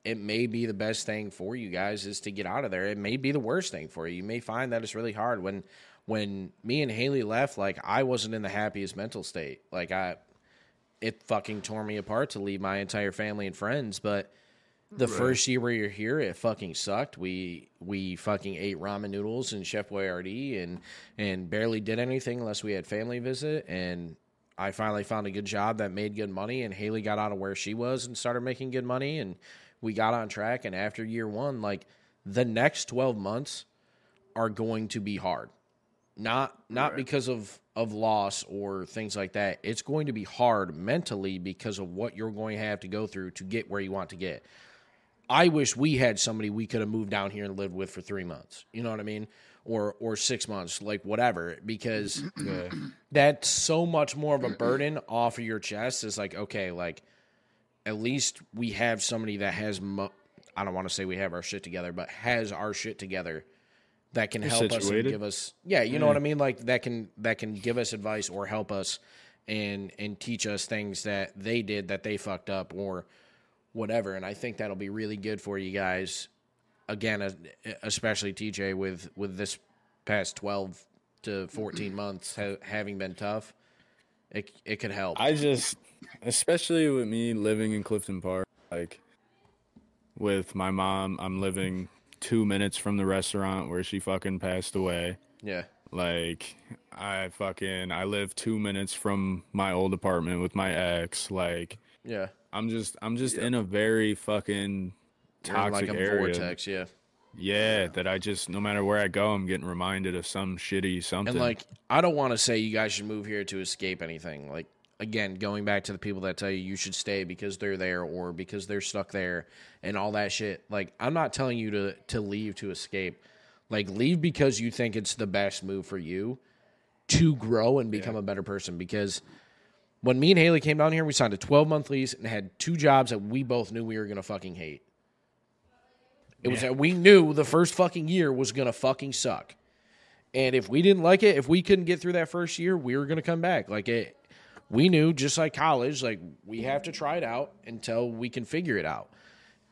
[0.05, 2.85] it may be the best thing for you guys is to get out of there.
[2.85, 4.19] It may be the worst thing for you.
[4.19, 5.43] You may find that it's really hard.
[5.43, 5.65] When
[6.07, 9.61] when me and Haley left, like I wasn't in the happiest mental state.
[9.71, 10.17] Like I
[11.01, 13.99] it fucking tore me apart to leave my entire family and friends.
[13.99, 14.33] But
[14.93, 17.19] the first year where you're here, it fucking sucked.
[17.19, 20.81] We we fucking ate ramen noodles and Chef Boyardee and
[21.19, 23.67] and barely did anything unless we had family visit.
[23.69, 24.17] And
[24.57, 26.63] I finally found a good job that made good money.
[26.63, 29.19] And Haley got out of where she was and started making good money.
[29.19, 29.35] And
[29.81, 30.65] we got on track.
[30.65, 31.87] And after year one, like
[32.25, 33.65] the next twelve months
[34.37, 35.51] are going to be hard
[36.17, 39.59] not not because of of loss or things like that.
[39.63, 43.07] It's going to be hard mentally because of what you're going to have to go
[43.07, 44.45] through to get where you want to get.
[45.29, 48.01] I wish we had somebody we could have moved down here and lived with for
[48.01, 48.65] 3 months.
[48.73, 49.27] You know what i mean?
[49.65, 51.57] Or or 6 months like whatever.
[51.65, 52.23] Because
[53.13, 56.05] that's so much more of a burden off of your chest.
[56.05, 57.03] It's like okay like
[57.87, 60.11] at least we have somebody that has mo-
[60.57, 63.45] i don't want to say we have our shit together but has our shit together
[64.17, 66.39] that can help us and give us yeah you know what i mean?
[66.39, 68.99] Like that can that can give us advice or help us
[69.47, 73.07] and and teach us things that they did that they fucked up or
[73.73, 74.15] whatever.
[74.15, 76.29] And i think that'll be really good for you guys
[76.89, 77.35] again
[77.83, 79.59] especially tj with with this
[80.05, 80.83] past 12
[81.23, 83.53] to 14 months ha- having been tough
[84.31, 85.21] it it could help.
[85.21, 85.77] I just,
[86.23, 89.01] especially with me living in Clifton Park, like
[90.19, 91.89] with my mom, I'm living
[92.21, 95.19] two minutes from the restaurant where she fucking passed away.
[95.43, 96.57] yeah Like,
[96.93, 101.31] I fucking, I live two minutes from my old apartment with my ex.
[101.31, 104.95] Like, yeah I'm just, I'm just in a very fucking
[105.43, 106.19] toxic like area.
[106.35, 106.85] vortex yeah
[107.39, 111.05] Yeah, that I just, no matter where I go, I'm getting reminded of some shitty
[111.05, 111.35] something.
[111.35, 114.51] And like, I don't want to say you guys should move here to escape anything.
[114.51, 114.67] Like,
[115.01, 118.03] again, going back to the people that tell you you should stay because they're there
[118.03, 119.47] or because they're stuck there
[119.83, 120.65] and all that shit.
[120.71, 123.23] Like, I'm not telling you to to leave to escape.
[123.69, 126.39] Like, leave because you think it's the best move for you
[127.09, 128.79] to grow and become a better person.
[128.79, 129.23] Because
[130.03, 132.57] when me and Haley came down here, we signed a 12 month lease and had
[132.59, 134.83] two jobs that we both knew we were gonna fucking hate.
[136.43, 139.55] It was that we knew the first fucking year was gonna fucking suck.
[140.37, 142.95] And if we didn't like it, if we couldn't get through that first year, we
[142.95, 143.71] were going to come back.
[143.71, 144.17] Like it,
[144.71, 148.45] we knew just like college, like we have to try it out until we can
[148.45, 149.09] figure it out.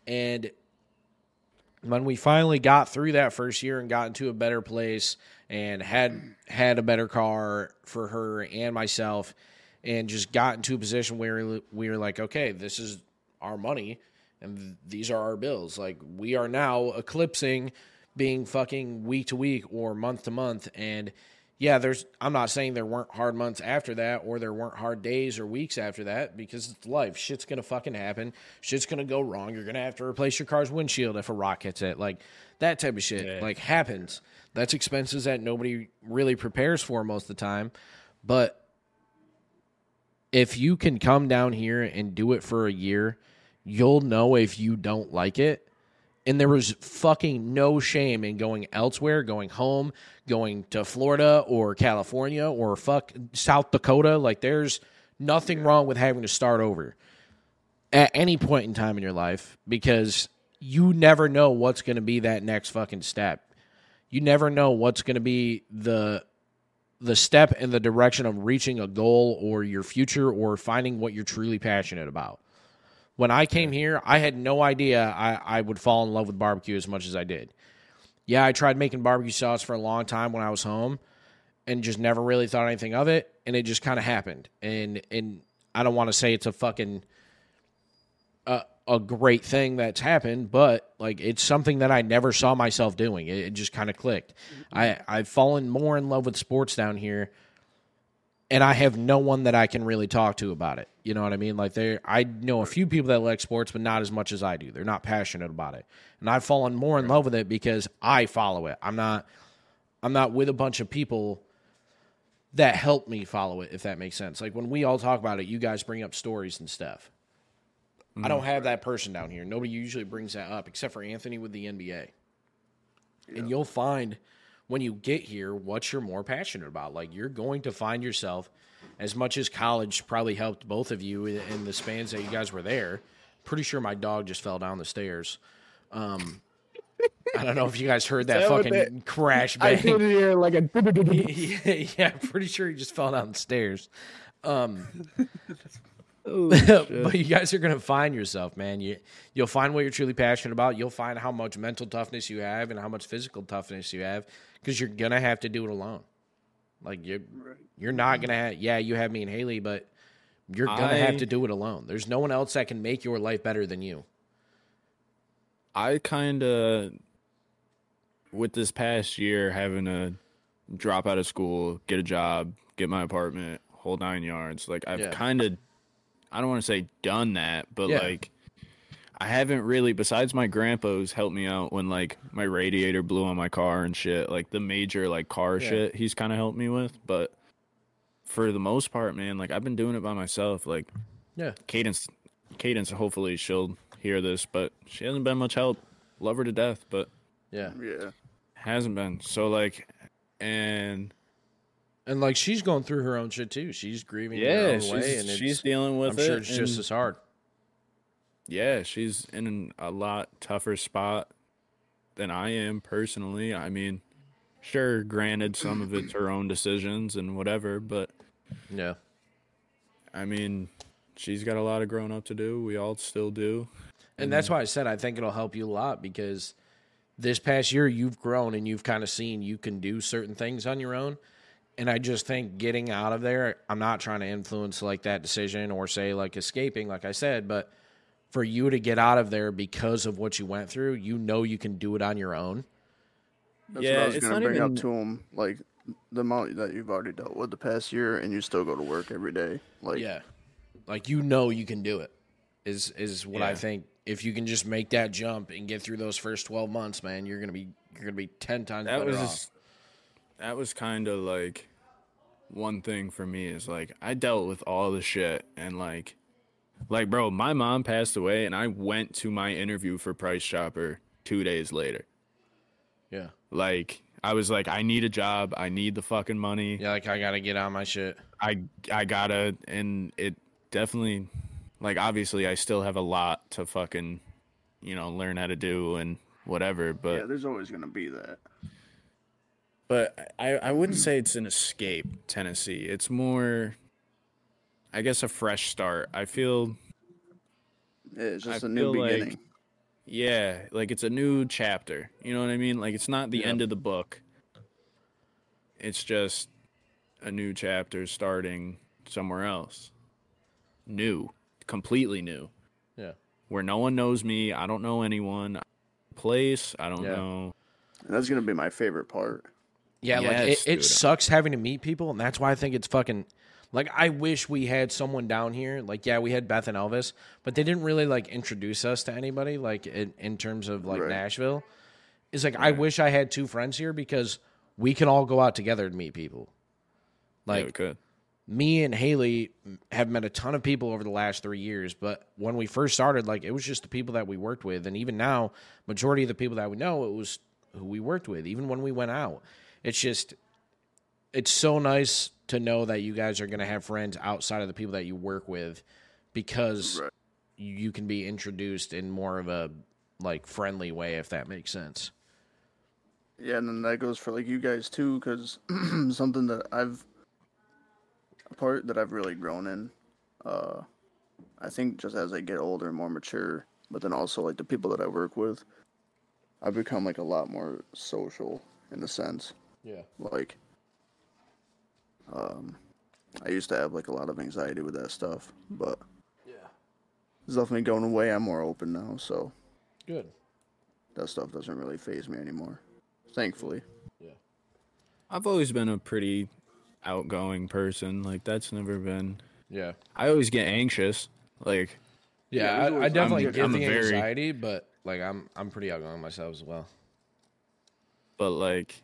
[0.06, 0.50] And
[1.82, 5.16] when we finally got through that first year and got into a better place
[5.50, 9.34] and had had a better car for her and myself
[9.82, 12.98] and just got into a position where we were like, okay, this is
[13.42, 14.00] our money
[14.40, 15.78] and these are our bills.
[15.78, 17.72] Like we are now eclipsing
[18.16, 21.12] being fucking week to week or month to month and
[21.58, 25.02] yeah, there's I'm not saying there weren't hard months after that or there weren't hard
[25.02, 27.16] days or weeks after that because it's life.
[27.16, 28.32] Shit's going to fucking happen.
[28.60, 29.54] Shit's going to go wrong.
[29.54, 31.98] You're going to have to replace your car's windshield if a rock hits it.
[31.98, 32.20] Like
[32.58, 33.40] that type of shit Yeah.
[33.40, 34.20] like happens.
[34.52, 37.70] That's expenses that nobody really prepares for most of the time.
[38.24, 38.60] But
[40.32, 43.16] if you can come down here and do it for a year,
[43.64, 45.63] you'll know if you don't like it.
[46.26, 49.92] And there was fucking no shame in going elsewhere, going home,
[50.26, 54.16] going to Florida or California or fuck South Dakota.
[54.16, 54.80] Like there's
[55.18, 56.96] nothing wrong with having to start over
[57.92, 62.02] at any point in time in your life because you never know what's going to
[62.02, 63.52] be that next fucking step.
[64.08, 66.24] You never know what's going to be the
[67.00, 71.12] the step in the direction of reaching a goal or your future or finding what
[71.12, 72.40] you're truly passionate about.
[73.16, 76.38] When I came here, I had no idea I, I would fall in love with
[76.38, 77.52] barbecue as much as I did.
[78.26, 80.98] Yeah, I tried making barbecue sauce for a long time when I was home
[81.66, 83.32] and just never really thought anything of it.
[83.46, 84.48] And it just kind of happened.
[84.62, 85.42] And and
[85.74, 87.04] I don't want to say it's a fucking
[88.46, 92.96] uh, a great thing that's happened, but like it's something that I never saw myself
[92.96, 93.28] doing.
[93.28, 94.34] It, it just kind of clicked.
[94.72, 97.30] I I've fallen more in love with sports down here,
[98.50, 100.88] and I have no one that I can really talk to about it.
[101.02, 101.56] You know what I mean?
[101.56, 104.42] Like there, I know a few people that like sports, but not as much as
[104.42, 104.70] I do.
[104.70, 105.86] They're not passionate about it,
[106.20, 108.78] and I've fallen more in love with it because I follow it.
[108.82, 109.26] I'm not.
[110.02, 111.42] I'm not with a bunch of people
[112.54, 113.70] that help me follow it.
[113.72, 114.40] If that makes sense.
[114.40, 117.10] Like when we all talk about it, you guys bring up stories and stuff.
[118.22, 118.46] I don't mm-hmm.
[118.46, 119.44] have that person down here.
[119.44, 122.10] Nobody usually brings that up except for Anthony with the NBA.
[123.34, 124.16] And you'll find
[124.68, 126.94] when you get here what you're more passionate about.
[126.94, 128.50] Like you're going to find yourself
[128.98, 132.52] as much as college probably helped both of you in the spans that you guys
[132.52, 133.00] were there.
[133.44, 135.38] Pretty sure my dog just fell down the stairs.
[135.92, 136.40] Um,
[137.36, 139.98] I don't know if you guys heard that, that fucking that- crash I bang.
[139.98, 140.68] did hear like a.
[141.12, 143.88] yeah, yeah, pretty sure he just fell down the stairs.
[144.44, 144.86] Um,
[147.04, 148.80] But you guys are gonna find yourself, man.
[148.80, 148.96] You
[149.34, 150.78] you'll find what you're truly passionate about.
[150.78, 154.26] You'll find how much mental toughness you have and how much physical toughness you have
[154.60, 156.00] because you're gonna have to do it alone.
[156.82, 157.20] Like you're
[157.78, 158.54] you're not gonna have.
[158.54, 159.86] Yeah, you have me and Haley, but
[160.48, 161.84] you're gonna I- have to do it alone.
[161.86, 164.04] There's no one else that can make your life better than you.
[165.74, 166.92] I kind of,
[168.32, 170.14] with this past year, having to
[170.76, 174.68] drop out of school, get a job, get my apartment, whole nine yards.
[174.68, 175.10] Like I've Yeah.
[175.10, 175.58] kind of,
[176.34, 177.98] I don't want to say done that, but Yeah.
[178.00, 178.30] like
[179.18, 179.92] I haven't really.
[179.92, 183.96] Besides my grandpa's helped me out when like my radiator blew on my car and
[183.96, 184.28] shit.
[184.28, 185.68] Like the major like car Yeah.
[185.68, 186.98] shit, he's kind of helped me with.
[187.06, 187.32] But
[188.26, 190.66] for the most part, man, like I've been doing it by myself.
[190.66, 190.88] Like
[191.36, 192.08] Yeah, Cadence,
[192.58, 192.90] Cadence.
[192.90, 195.78] Hopefully she'll hear this, but she hasn't been much help.
[196.20, 197.08] Love her to death, but
[197.52, 198.10] yeah, Yeah.
[198.54, 199.20] hasn't been.
[199.20, 199.86] So like,
[200.40, 201.14] and
[202.06, 203.72] and like she's going through her own shit too.
[203.72, 206.26] She's grieving yeah, own she's, way, and she's dealing with I'm it.
[206.26, 207.16] sure it's just as hard.
[208.46, 211.28] yeah, she's in a lot tougher spot
[212.16, 213.54] than I am personally.
[213.54, 214.00] I mean,
[214.60, 218.10] sure, granted, some of it's her own decisions and whatever, but
[218.70, 218.94] Yeah.
[220.12, 220.68] I mean,
[221.16, 222.62] she's got a lot of growing up to do.
[222.62, 223.66] We all still do.
[224.16, 226.54] And that's why I said I think it'll help you a lot because
[227.18, 230.66] this past year you've grown and you've kind of seen you can do certain things
[230.68, 231.16] on your own.
[231.76, 235.22] And I just think getting out of there, I'm not trying to influence like that
[235.22, 237.72] decision or say like escaping, like I said, but
[238.30, 241.42] for you to get out of there because of what you went through, you know
[241.42, 242.64] you can do it on your own.
[243.70, 245.24] That's Yeah, what I was it's gonna not bring even- up to him.
[245.32, 245.58] Like
[246.12, 248.82] the amount that you've already dealt with the past year, and you still go to
[248.82, 249.60] work every day.
[249.82, 250.20] Like, Yeah.
[250.86, 252.10] Like you know you can do it.
[252.64, 253.84] Is is what I think.
[254.06, 257.24] If you can just make that jump and get through those first 12 months, man,
[257.26, 259.46] you're going to be you're going to be 10 times that better was off.
[260.44, 261.68] Just, that was kind of like
[262.48, 266.16] one thing for me is like I dealt with all the shit and like
[266.88, 271.00] like bro, my mom passed away and I went to my interview for Price Chopper
[271.24, 272.04] 2 days later.
[273.10, 273.28] yeah.
[273.50, 276.76] Like I was like I need a job, I need the fucking money.
[276.76, 278.16] Yeah, like I got to get on my shit.
[278.40, 278.60] I
[278.92, 280.36] I got to and it
[280.70, 281.28] definitely
[281.80, 284.20] like obviously I still have a lot to fucking
[284.82, 288.38] you know learn how to do and whatever, but yeah, there's always gonna be that.
[289.88, 292.84] But I, I wouldn't say it's an escape tennessee.
[292.88, 293.76] It's more
[294.92, 296.08] i guess a fresh start.
[296.14, 296.76] I feel
[298.16, 299.38] it's just I a new feel like- beginning.
[300.06, 302.10] yeah like it's a new chapter.
[302.22, 302.78] You know what i mean?
[302.80, 303.46] Like it's not the Yeah.
[303.48, 304.20] end of the book.
[305.78, 306.48] It's just
[307.22, 309.90] a new chapter starting somewhere else.
[310.86, 311.30] New.
[311.66, 312.48] Completely new.
[312.96, 313.12] Yeah.
[313.48, 314.52] where no one knows me.
[314.52, 315.58] I don't know anyone.
[316.16, 316.74] Place.
[316.78, 317.16] I don't Yeah.
[317.16, 317.54] know
[318.06, 319.44] And that's gonna be my favorite part.
[320.04, 322.86] Yeah, like it, it sucks having to meet people, and that's why I think it's
[322.86, 323.24] fucking.
[323.72, 325.80] Like I wish we had someone down here.
[325.80, 327.12] Like yeah, we had Beth and Elvis,
[327.42, 329.56] but they didn't really like introduce us to anybody.
[329.58, 331.08] Like in, in terms of like Right.
[331.08, 331.64] Nashville,
[332.32, 334.38] it's like I wish I had two friends here because
[334.76, 336.48] we can all go out together and meet people.
[337.46, 337.96] yeah, Like we could.
[338.46, 339.50] me and Haley
[339.90, 342.94] have met a ton of people over the last three years, but when we first
[342.94, 345.50] started, like it was just the people that we worked with, and even now,
[345.88, 347.38] majority of the people that we know, it was
[347.76, 348.46] who we worked with.
[348.46, 349.42] Even when we went out,
[349.84, 350.34] it's just,
[351.32, 354.74] it's so nice to know that you guys are gonna have friends outside of the
[354.74, 355.82] people that you work with,
[356.32, 357.10] because Right.
[357.56, 359.70] you can be introduced in more of a
[360.20, 362.10] like friendly way, if that makes sense.
[363.38, 365.58] Yeah, and then that goes for like you guys too, because
[366.10, 367.04] something that I've
[368.50, 369.90] a part that I've really grown in.
[370.44, 370.82] Uh,
[371.60, 374.64] I think just as I get older and more mature, but then also like the
[374.64, 375.64] people that I work with,
[376.62, 379.52] I've become like a lot more social in a sense.
[379.84, 380.02] Yeah.
[380.18, 380.56] Like,
[382.32, 382.74] um,
[383.44, 385.98] I used to have like a lot of anxiety with that stuff, but
[386.46, 386.54] Yeah.
[387.46, 388.32] it's definitely going away.
[388.32, 389.52] I'm more open now, so
[390.06, 390.30] Good.
[391.14, 392.80] that stuff doesn't really faze me anymore.
[393.34, 393.82] Thankfully.
[394.20, 394.30] Yeah.
[395.30, 396.48] I've always been a pretty
[397.04, 398.22] outgoing person.
[398.22, 399.40] Like that's never been.
[399.68, 399.92] Yeah.
[400.16, 401.28] I always get anxious.
[401.64, 401.98] Like
[402.50, 405.50] Yeah, Yeah, I, I definitely I'm- get I'm the a very- anxiety, but like I'm
[405.56, 406.86] I'm pretty outgoing myself as well.
[408.38, 409.02] but like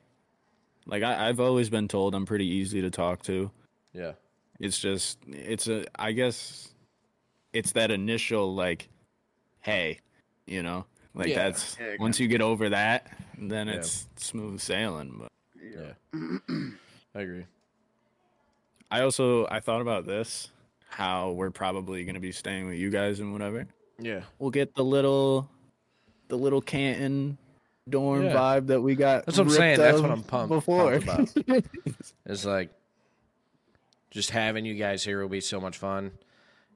[0.91, 3.51] like I, I've always been told I'm pretty easy to talk to.
[3.95, 4.13] Yeah.
[4.59, 6.75] It's just it's a I guess
[7.53, 8.89] it's that initial like
[9.61, 10.01] hey,
[10.47, 10.85] you know?
[11.15, 11.45] Like Yeah.
[11.45, 13.07] that's Yeah, once you get over that,
[13.39, 13.75] then Yeah.
[13.75, 15.15] it's smooth sailing.
[15.19, 15.29] But
[15.63, 15.93] Yeah.
[17.15, 17.47] I agree.
[18.91, 20.51] I also I thought about this,
[20.89, 23.67] how we're probably gonna be staying with you guys and whatever.
[23.99, 24.23] Yeah.
[24.39, 25.49] We'll get the little
[26.29, 27.39] the little Canton
[27.91, 28.35] dorm Yeah.
[28.35, 29.27] vibe that we got.
[29.27, 29.79] That's what I'm saying.
[29.79, 30.99] That's what I'm pumped, before.
[31.01, 31.65] pumped about.
[32.27, 32.71] It's like
[34.11, 36.13] just having you guys here will be so much fun.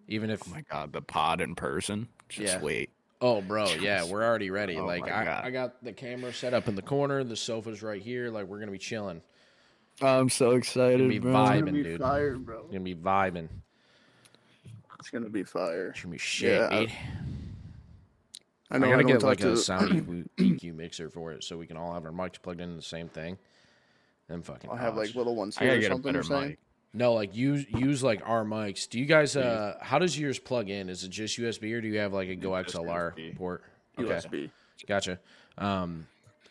[0.09, 2.09] Even if oh my god, the pod in person.
[2.29, 2.61] Just Yeah.
[2.61, 2.90] wait.
[3.20, 4.77] Oh, bro, yeah, we're already ready.
[4.77, 8.03] Oh like I, I got the camera set up in the corner, the sofa's right
[8.03, 8.31] here.
[8.31, 9.22] Like we're gonna be chilling.
[10.03, 11.33] I'm so excited, Gonna be bro.
[11.33, 12.00] vibing, It's gonna be dude.
[12.00, 12.62] fire, bro.
[12.64, 13.48] We're gonna be vibing.
[14.98, 15.88] It's gonna be fire.
[15.90, 16.87] It's gonna be shit, Yeah,
[18.70, 18.85] I- dude.
[18.85, 20.29] I I, know I, gotta don't get talk like to a sound EQ,
[20.61, 23.09] EQ mixer for it, so we can all have our mics plugged into the same
[23.09, 23.37] thing.
[24.29, 24.70] And fucking.
[24.70, 26.12] I'll have like little ones I here gotta or get a something.
[26.38, 26.59] better mic.
[26.94, 28.88] No, like use use like our mics.
[28.88, 29.37] Do you guys?
[29.37, 30.88] uh How does yours plug in?
[30.88, 33.62] Is it just USB or do you have like a Go XLR port?
[33.98, 34.50] Okay, USB.
[34.88, 35.18] gotcha.
[35.59, 36.07] Um,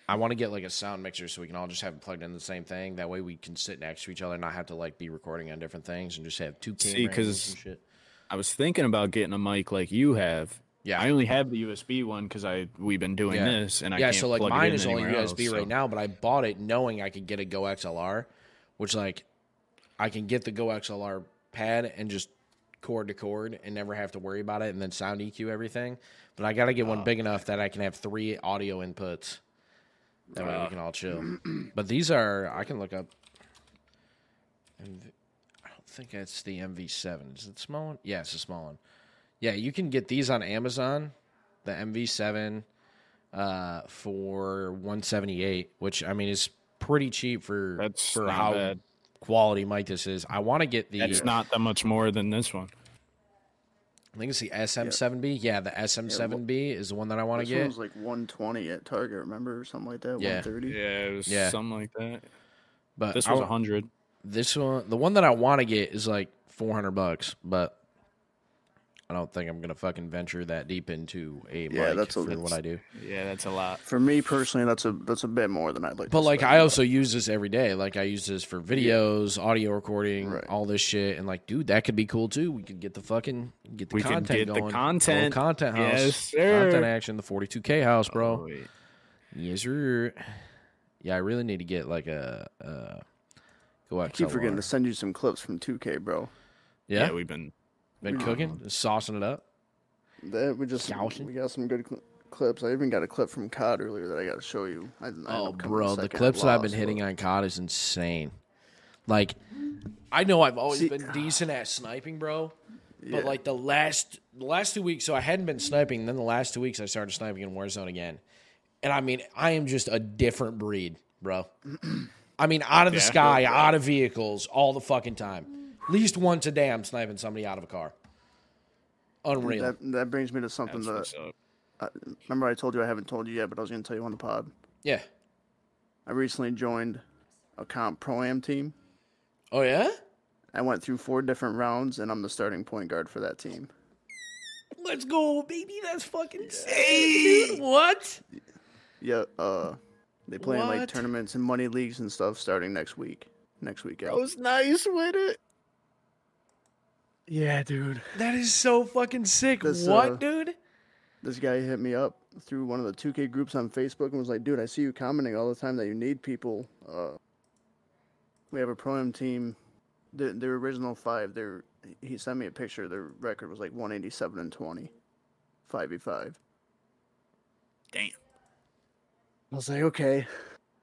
[0.08, 2.02] I want to get like a sound mixer so we can all just have it
[2.02, 2.98] plugged in the same thing.
[2.98, 5.10] That way we can sit next to each other, and not have to like be
[5.10, 7.82] recording on different things, and just have two cameras See, and 'cause- some shit.
[8.30, 10.62] I was thinking about getting a mic like you have.
[10.84, 11.02] Yeah.
[11.02, 13.46] I only have the USB one because I we've been doing Yeah.
[13.46, 15.98] this, and I yeah, so like mine is only USB else, right so- now, but
[15.98, 18.26] I bought it knowing I could get a Go XLR,
[18.78, 19.24] which like
[19.98, 22.28] I can get the Go XLR pad and just
[22.82, 25.98] cord to cord and never have to worry about it and then sound EQ everything.
[26.36, 28.80] But I got to get Oh, one big enough that I can have three audio
[28.80, 29.38] inputs.
[30.34, 30.68] That way we Ah.
[30.68, 31.38] can all chill.
[31.76, 33.06] but these are I can look up.
[34.82, 34.86] I
[35.70, 37.38] don't think it's the MV7.
[37.38, 38.00] Is it the small one?
[38.04, 38.78] Yeah, it's a small one.
[39.44, 41.12] Yeah, you can get these on Amazon.
[41.66, 42.64] The MV7
[43.34, 48.80] uh, for 178, which I mean is pretty cheap for That's for how bad.
[49.20, 50.26] quality mic this is.
[50.30, 52.70] I want to get the It's not that much more than this one.
[54.16, 55.40] I think it's the SM7B.
[55.42, 57.68] Yeah, the SM7B is the one that I want to This one get.
[57.68, 60.22] was like 120 at Target, remember, or something like that.
[60.22, 60.36] Yeah.
[60.42, 60.68] 130.
[60.70, 61.50] Yeah, it was Yeah.
[61.50, 62.24] something like that.
[62.98, 63.90] But This was wa- a hundred.
[64.24, 67.78] this one, the one that I want to get is like 400 bucks, but
[69.14, 72.24] I don't think I'm gonna fucking venture that deep into a Yeah, mic that's a-
[72.26, 72.80] for what I do.
[73.06, 73.80] Yeah, that's a lot.
[73.80, 76.10] For me personally, that's a that's a bit more than I'd like.
[76.10, 77.74] But to like spend, I but- also use this every day.
[77.74, 80.46] Like I use this for videos, audio recording, Right.
[80.48, 81.18] all this shit.
[81.18, 82.52] And like, dude, that could be cool too.
[82.52, 84.72] We could get the fucking get the We could content get the going.
[84.72, 85.24] content.
[85.36, 85.94] Little content house.
[86.00, 86.62] Yes, sir.
[86.64, 87.18] Content action.
[87.18, 88.48] The 42k house, bro.
[88.50, 88.64] Oh.
[89.36, 90.14] Yes, sir.
[91.02, 93.00] Yeah, I really need to get like a uh,
[93.90, 94.32] go I keep XLR.
[94.32, 96.30] forgetting to send you some clips from 2K, bro.
[96.88, 97.52] Yeah, yeah, we've been.
[98.04, 98.26] Been mm-hmm.
[98.26, 99.46] cooking, just saucing it up.
[100.24, 101.26] That we just Scouting?
[101.26, 102.64] we got some good cl- clips.
[102.64, 104.90] I even got a clip from COD earlier that I got to show you.
[105.02, 108.32] I, I Oh, bro, the clips that I've been hitting on COD is insane.
[109.06, 109.36] Like,
[110.12, 112.54] I know I've always See- been decent at sniping, bro.
[113.02, 113.18] Yeah.
[113.18, 116.06] But like the last the last two weeks, so I hadn't been sniping.
[116.06, 118.18] Then the last two weeks, I started sniping in Warzone again,
[118.82, 121.46] and I mean, I am just a different breed, bro.
[122.40, 123.04] I mean, out of the Yeah.
[123.06, 125.46] sky, out of vehicles, all the fucking time.
[125.84, 127.94] At least once a day, I'm sniping somebody out of a car.
[129.26, 129.64] Unreal.
[129.64, 131.36] that that brings me to something That's that what's
[131.82, 131.90] up.
[131.96, 133.88] uh, remember I told you I haven't told you yet, but I was going to
[133.88, 134.50] tell you on the pod.
[134.84, 135.00] yeah.
[136.06, 137.00] I recently joined
[137.58, 138.74] a comp pro am team.
[139.54, 139.90] Oh yeah.
[140.54, 143.70] I went through four different rounds, and I'm the starting point guard for that team.
[144.84, 145.80] Let's go, baby.
[145.82, 147.60] That's fucking insane, dude.
[147.62, 148.20] What?
[149.02, 149.76] Yeah, uh,
[150.28, 153.28] They play in like tournaments and money leagues and stuff starting next week.
[153.62, 154.02] Next week.
[154.02, 154.12] weekend.
[154.12, 155.40] Bro's nice with it.
[157.34, 158.00] Yeah, dude.
[158.20, 159.64] That is so fucking sick.
[159.64, 160.54] This, what, uh, dude?
[161.24, 164.30] This guy hit me up through one of the 2K groups on Facebook and was
[164.30, 166.70] like, "Dude, I see you commenting all the time that you need people.
[166.88, 167.18] Uh,
[168.52, 169.56] we have a pro am team.
[170.14, 171.34] The their original five.
[171.34, 171.64] Their
[172.02, 172.88] he sent me a picture.
[172.88, 174.92] Their record was like 187 and 20,
[175.70, 176.38] five v five.
[177.92, 178.12] Damn.
[179.52, 180.28] I was like, okay.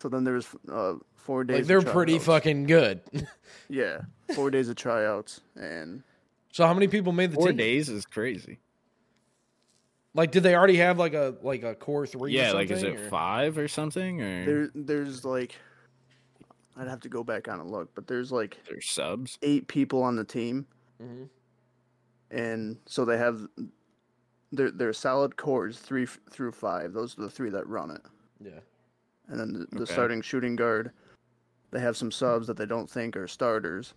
[0.02, 1.54] So then there was uh, four days.
[1.54, 3.02] Like of they're pretty fucking good.
[3.68, 4.00] Yeah,
[4.34, 6.02] four days of tryouts, and
[6.52, 7.56] so how many people made the Four team?
[7.56, 8.58] days is crazy.
[10.14, 12.20] Like, did they already have like a like a core three?
[12.36, 14.20] or Yeah, like is something, it or- five or something?
[14.20, 15.54] Or there there's like,
[16.76, 19.38] I'd have to go back on and look, but there's like there's subs?
[19.42, 20.66] eight people on the team,
[21.00, 21.28] Mhm.
[22.32, 23.46] and so they have
[24.50, 26.92] their their solid cores three through five.
[26.92, 28.02] Those are the three that run it,
[28.40, 28.58] Yeah.
[29.28, 29.92] and then the, the Okay.
[29.92, 30.90] starting shooting guard.
[31.70, 33.94] They have some subs that they don't think are starters.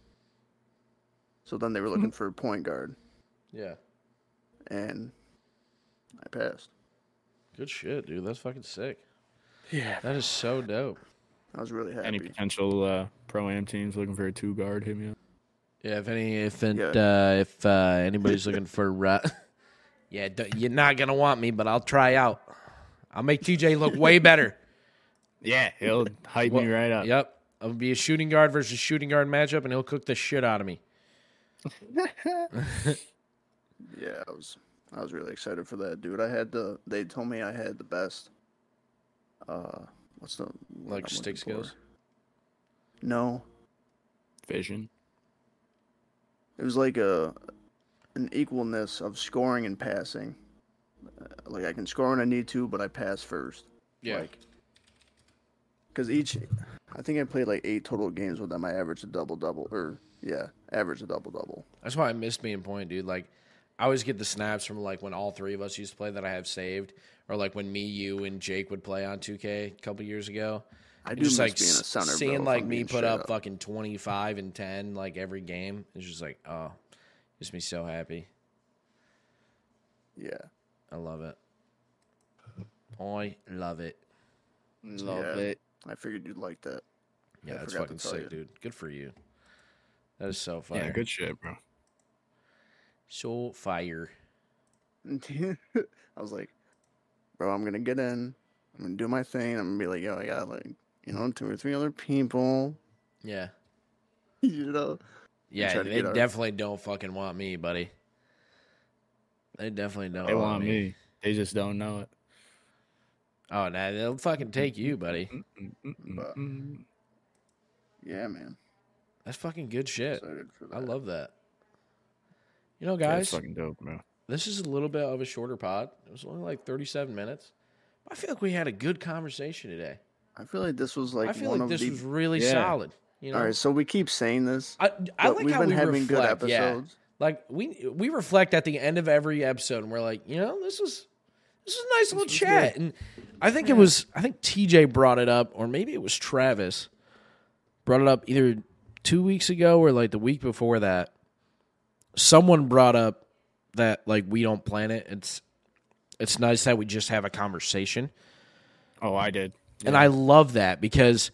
[1.45, 2.95] So then they were looking for a point guard,
[3.51, 3.73] Yeah.
[4.67, 5.11] and
[6.23, 6.69] I passed.
[7.57, 8.23] Good shit, dude.
[8.25, 8.99] That's fucking sick.
[9.71, 10.99] Yeah, That is so dope.
[11.55, 12.07] I was really happy.
[12.07, 14.83] Any potential uh, pro am teams looking for a two guard?
[14.85, 15.17] Hit me up.
[15.83, 16.85] Yeah, if any, if it, Yeah.
[16.87, 19.19] uh, if uh, anybody's looking for, uh,
[20.09, 22.41] yeah, d- you're not gonna want me, but I'll try out.
[23.13, 24.55] I'll make TJ look way better.
[25.41, 27.05] Yeah, he'll hype Well, me right up.
[27.05, 30.43] Yep, it'll be a shooting guard versus shooting guard matchup, and he'll cook the shit
[30.45, 30.79] out of me.
[33.99, 34.57] Yeah, I was
[34.95, 36.19] I was really excited for that, dude.
[36.21, 38.29] I had the they told me I had the best
[39.47, 39.79] uh
[40.19, 40.47] what's the
[40.85, 41.39] Like stick looking for?
[41.39, 41.75] skills.
[43.01, 43.43] No.
[44.47, 44.89] Vision.
[46.57, 47.33] It was like a
[48.15, 50.35] an equalness of scoring and passing.
[51.19, 53.65] Uh, Like I can score when I need to, but I pass first.
[54.01, 54.37] Yeah, Like
[55.93, 56.37] cuz each
[56.95, 58.63] I think I played like 8 total games with them.
[58.63, 61.65] I averaged a double double or yeah, average a double double.
[61.83, 63.05] that's why I missed being point, dude.
[63.05, 63.25] Like,
[63.77, 66.11] I always get the snaps from like when all three of us used to play
[66.11, 66.93] that I have saved,
[67.27, 70.63] or like when me, you, and Jake would play on 2K a couple years ago.
[71.05, 72.11] I do just miss like being a s- center.
[72.13, 75.83] seeing if like me put straight up fucking 25 and 10 like every game.
[75.95, 76.71] It's just like, oh,
[77.41, 78.27] makes me so happy.
[80.15, 80.37] Yeah.
[80.91, 81.37] I love it.
[82.99, 83.97] I love it.
[84.83, 85.41] Love Yeah.
[85.43, 85.59] it.
[85.87, 86.81] I figured you'd like that.
[87.45, 88.29] Yeah, I that's fucking tell sick, you.
[88.29, 88.61] dude.
[88.61, 89.11] Good for you.
[90.23, 90.85] That is so fire.
[90.85, 91.57] Yeah, good shit, bro.
[93.09, 94.09] So fire.
[95.05, 95.57] I
[96.15, 96.49] was like,
[97.37, 98.33] bro, I'm gonna get in.
[98.77, 99.59] I'm gonna do my thing.
[99.59, 100.65] I'm gonna be like, yo, I got like,
[101.05, 102.73] you know, two or three other people.
[103.21, 103.49] Yeah.
[104.41, 104.97] you know,
[105.49, 107.89] Yeah, they get our- definitely don't fucking want me, buddy.
[109.57, 110.95] They definitely don't They want me.
[111.21, 112.09] They just don't know it.
[113.51, 115.29] Oh, nah, they'll fucking take you, buddy.
[115.83, 116.37] But-
[118.01, 118.55] yeah, man.
[119.25, 120.21] That's fucking good shit.
[120.73, 121.31] I love that.
[122.79, 123.99] You know, That's guys, fucking dope, bro.
[124.27, 125.89] this is a little bit of a shorter pod.
[126.05, 127.51] It was only like 37 minutes.
[128.11, 129.99] I feel like we had a good conversation today.
[130.35, 131.89] I feel like this was like I feel like this the.
[131.91, 132.51] was really Yeah.
[132.51, 132.91] solid.
[133.21, 134.75] You know, All right, so we keep saying this.
[134.81, 136.39] I, I like we've how been we having reflect.
[136.41, 136.81] good Yeah,
[137.19, 140.59] like we we reflect at the end of every episode, and we're like, you know,
[140.59, 141.07] this was
[141.65, 142.75] this was a nice little was chat.
[142.75, 142.91] And
[143.41, 146.89] I think it was I think TJ brought it up, or maybe it was Travis
[147.85, 148.57] brought it up either
[149.03, 151.13] two weeks ago or like the week before that.
[152.15, 153.25] Someone brought up
[153.75, 155.07] that like we don't plan it.
[155.09, 155.41] It's
[156.19, 158.11] it's nice that we just have a conversation.
[159.01, 159.53] Oh, I did.
[159.85, 161.31] And I love that because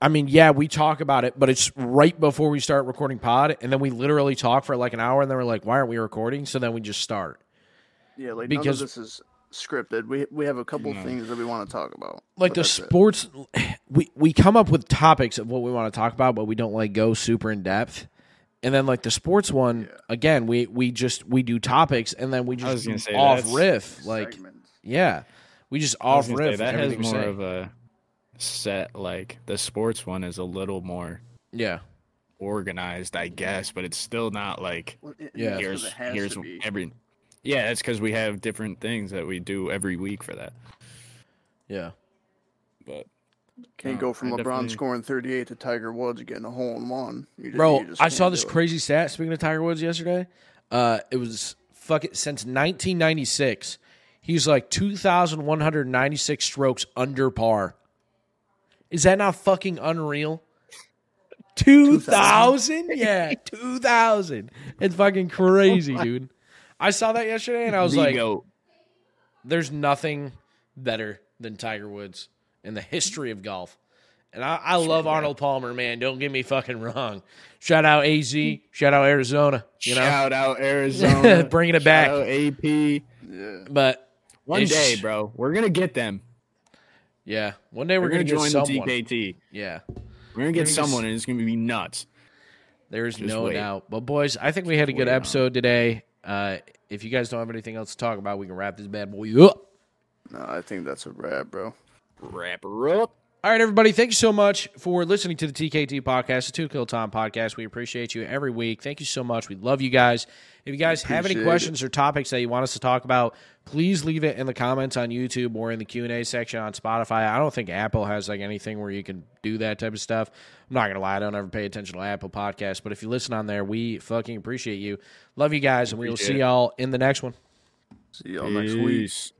[0.00, 3.56] I mean, yeah, we talk about it, but it's right before we start recording pod,
[3.62, 5.88] and then we literally talk for like an hour, and then we're like, "Why aren't
[5.88, 7.40] we recording?" So then we just start.
[8.18, 9.20] Yeah, like Because- none of this is
[9.54, 10.06] scripted.
[10.06, 11.02] We we have a couple No.
[11.02, 12.22] things that we want to talk about.
[12.36, 12.84] Like the that's it.
[12.86, 13.28] sports,
[13.88, 16.54] we we come up with topics of what we want to talk about, but we
[16.54, 18.06] don't like go super in depth.
[18.62, 19.96] And then like the sports one, Yeah.
[20.08, 24.04] again, we we just we do topics, and then we just gonna say, off riff,
[24.06, 24.70] like Segments.
[24.82, 25.24] yeah,
[25.70, 26.58] we just off gonna say, riff.
[26.58, 27.26] that has more say.
[27.28, 27.70] of a
[28.38, 28.94] set.
[28.96, 31.20] Like the sports one is a little more
[31.52, 31.80] yeah,
[32.38, 35.58] organized, I guess, but it's still not like Well, it- Yeah.
[35.58, 36.92] here's here's every.
[37.44, 40.52] Yeah, it's because we have different things that we do every week for that.
[41.68, 41.90] yeah.
[42.86, 43.06] But
[43.78, 46.76] Can't No, go from I LeBron definitely- scoring 38 to Tiger Woods getting a hole
[46.76, 47.26] in one.
[47.38, 48.48] You ju- Bro, you just I saw this it.
[48.48, 49.10] crazy stat.
[49.12, 50.26] Speaking of Tiger Woods yesterday,
[50.72, 53.78] uh, it was fuck it since 1996.
[54.20, 57.76] He's like 2,196 strokes under par.
[58.90, 60.42] Is that not fucking unreal?
[61.56, 62.90] 2,000?
[62.94, 64.50] Yeah, 2,000.
[64.80, 66.28] It's fucking crazy, dude.
[66.84, 68.44] I saw that yesterday and I was The like, goat.
[69.44, 70.32] there's nothing
[70.76, 72.28] better than Tiger Woods
[72.62, 73.76] in the history of golf.
[74.32, 75.98] And I, I love Arnold Palmer, man.
[76.00, 77.22] Don't get me fucking wrong.
[77.60, 78.34] Shout out AZ.
[78.72, 79.64] Shout out Arizona.
[79.82, 81.44] You know, Shout out Arizona.
[81.44, 82.08] Bringing it Shout back.
[82.10, 83.02] out AP.
[83.70, 84.08] But
[84.44, 86.20] One It's- day, bro, we're gonna get them.
[87.24, 88.86] yeah, one day we're, We're, gonna, gonna, get join someone.
[88.88, 89.36] the TKT.
[89.52, 89.80] Yeah,
[90.34, 92.06] We're gonna get someone, and it's gonna be nuts.
[92.90, 93.54] there's Just no wait.
[93.54, 93.84] doubt.
[93.88, 96.02] But boys, I think we had a good wait on episode today.
[96.24, 96.58] Uh,
[96.88, 99.12] if you guys don't have anything else to talk about, we can wrap this bad
[99.12, 99.70] boy up.
[100.30, 101.74] No, I think that's a wrap, bro.
[102.20, 103.14] Wrap her up.
[103.44, 103.92] All right, everybody.
[103.92, 107.58] Thank you so much for listening to the TKT podcast, the To Kill Time podcast.
[107.58, 108.82] We appreciate you every week.
[108.82, 109.50] Thank you so much.
[109.50, 110.26] We love you guys.
[110.64, 113.04] If you guys have any Appreciate questions or topics that you want us to talk
[113.04, 113.34] about,
[113.66, 116.58] please leave it in the comments on YouTube or in the Q and A section
[116.58, 117.28] on Spotify.
[117.28, 120.30] I don't think Apple has like anything where you can do that type of stuff.
[120.70, 123.10] I'm not gonna lie, I don't ever pay attention to Apple Podcasts, but if you
[123.10, 124.96] listen on there, we fucking appreciate you.
[125.36, 127.34] Love you guys, and we will see y'all in the next one.
[128.10, 128.86] See y'all next week.
[128.86, 129.33] Peace.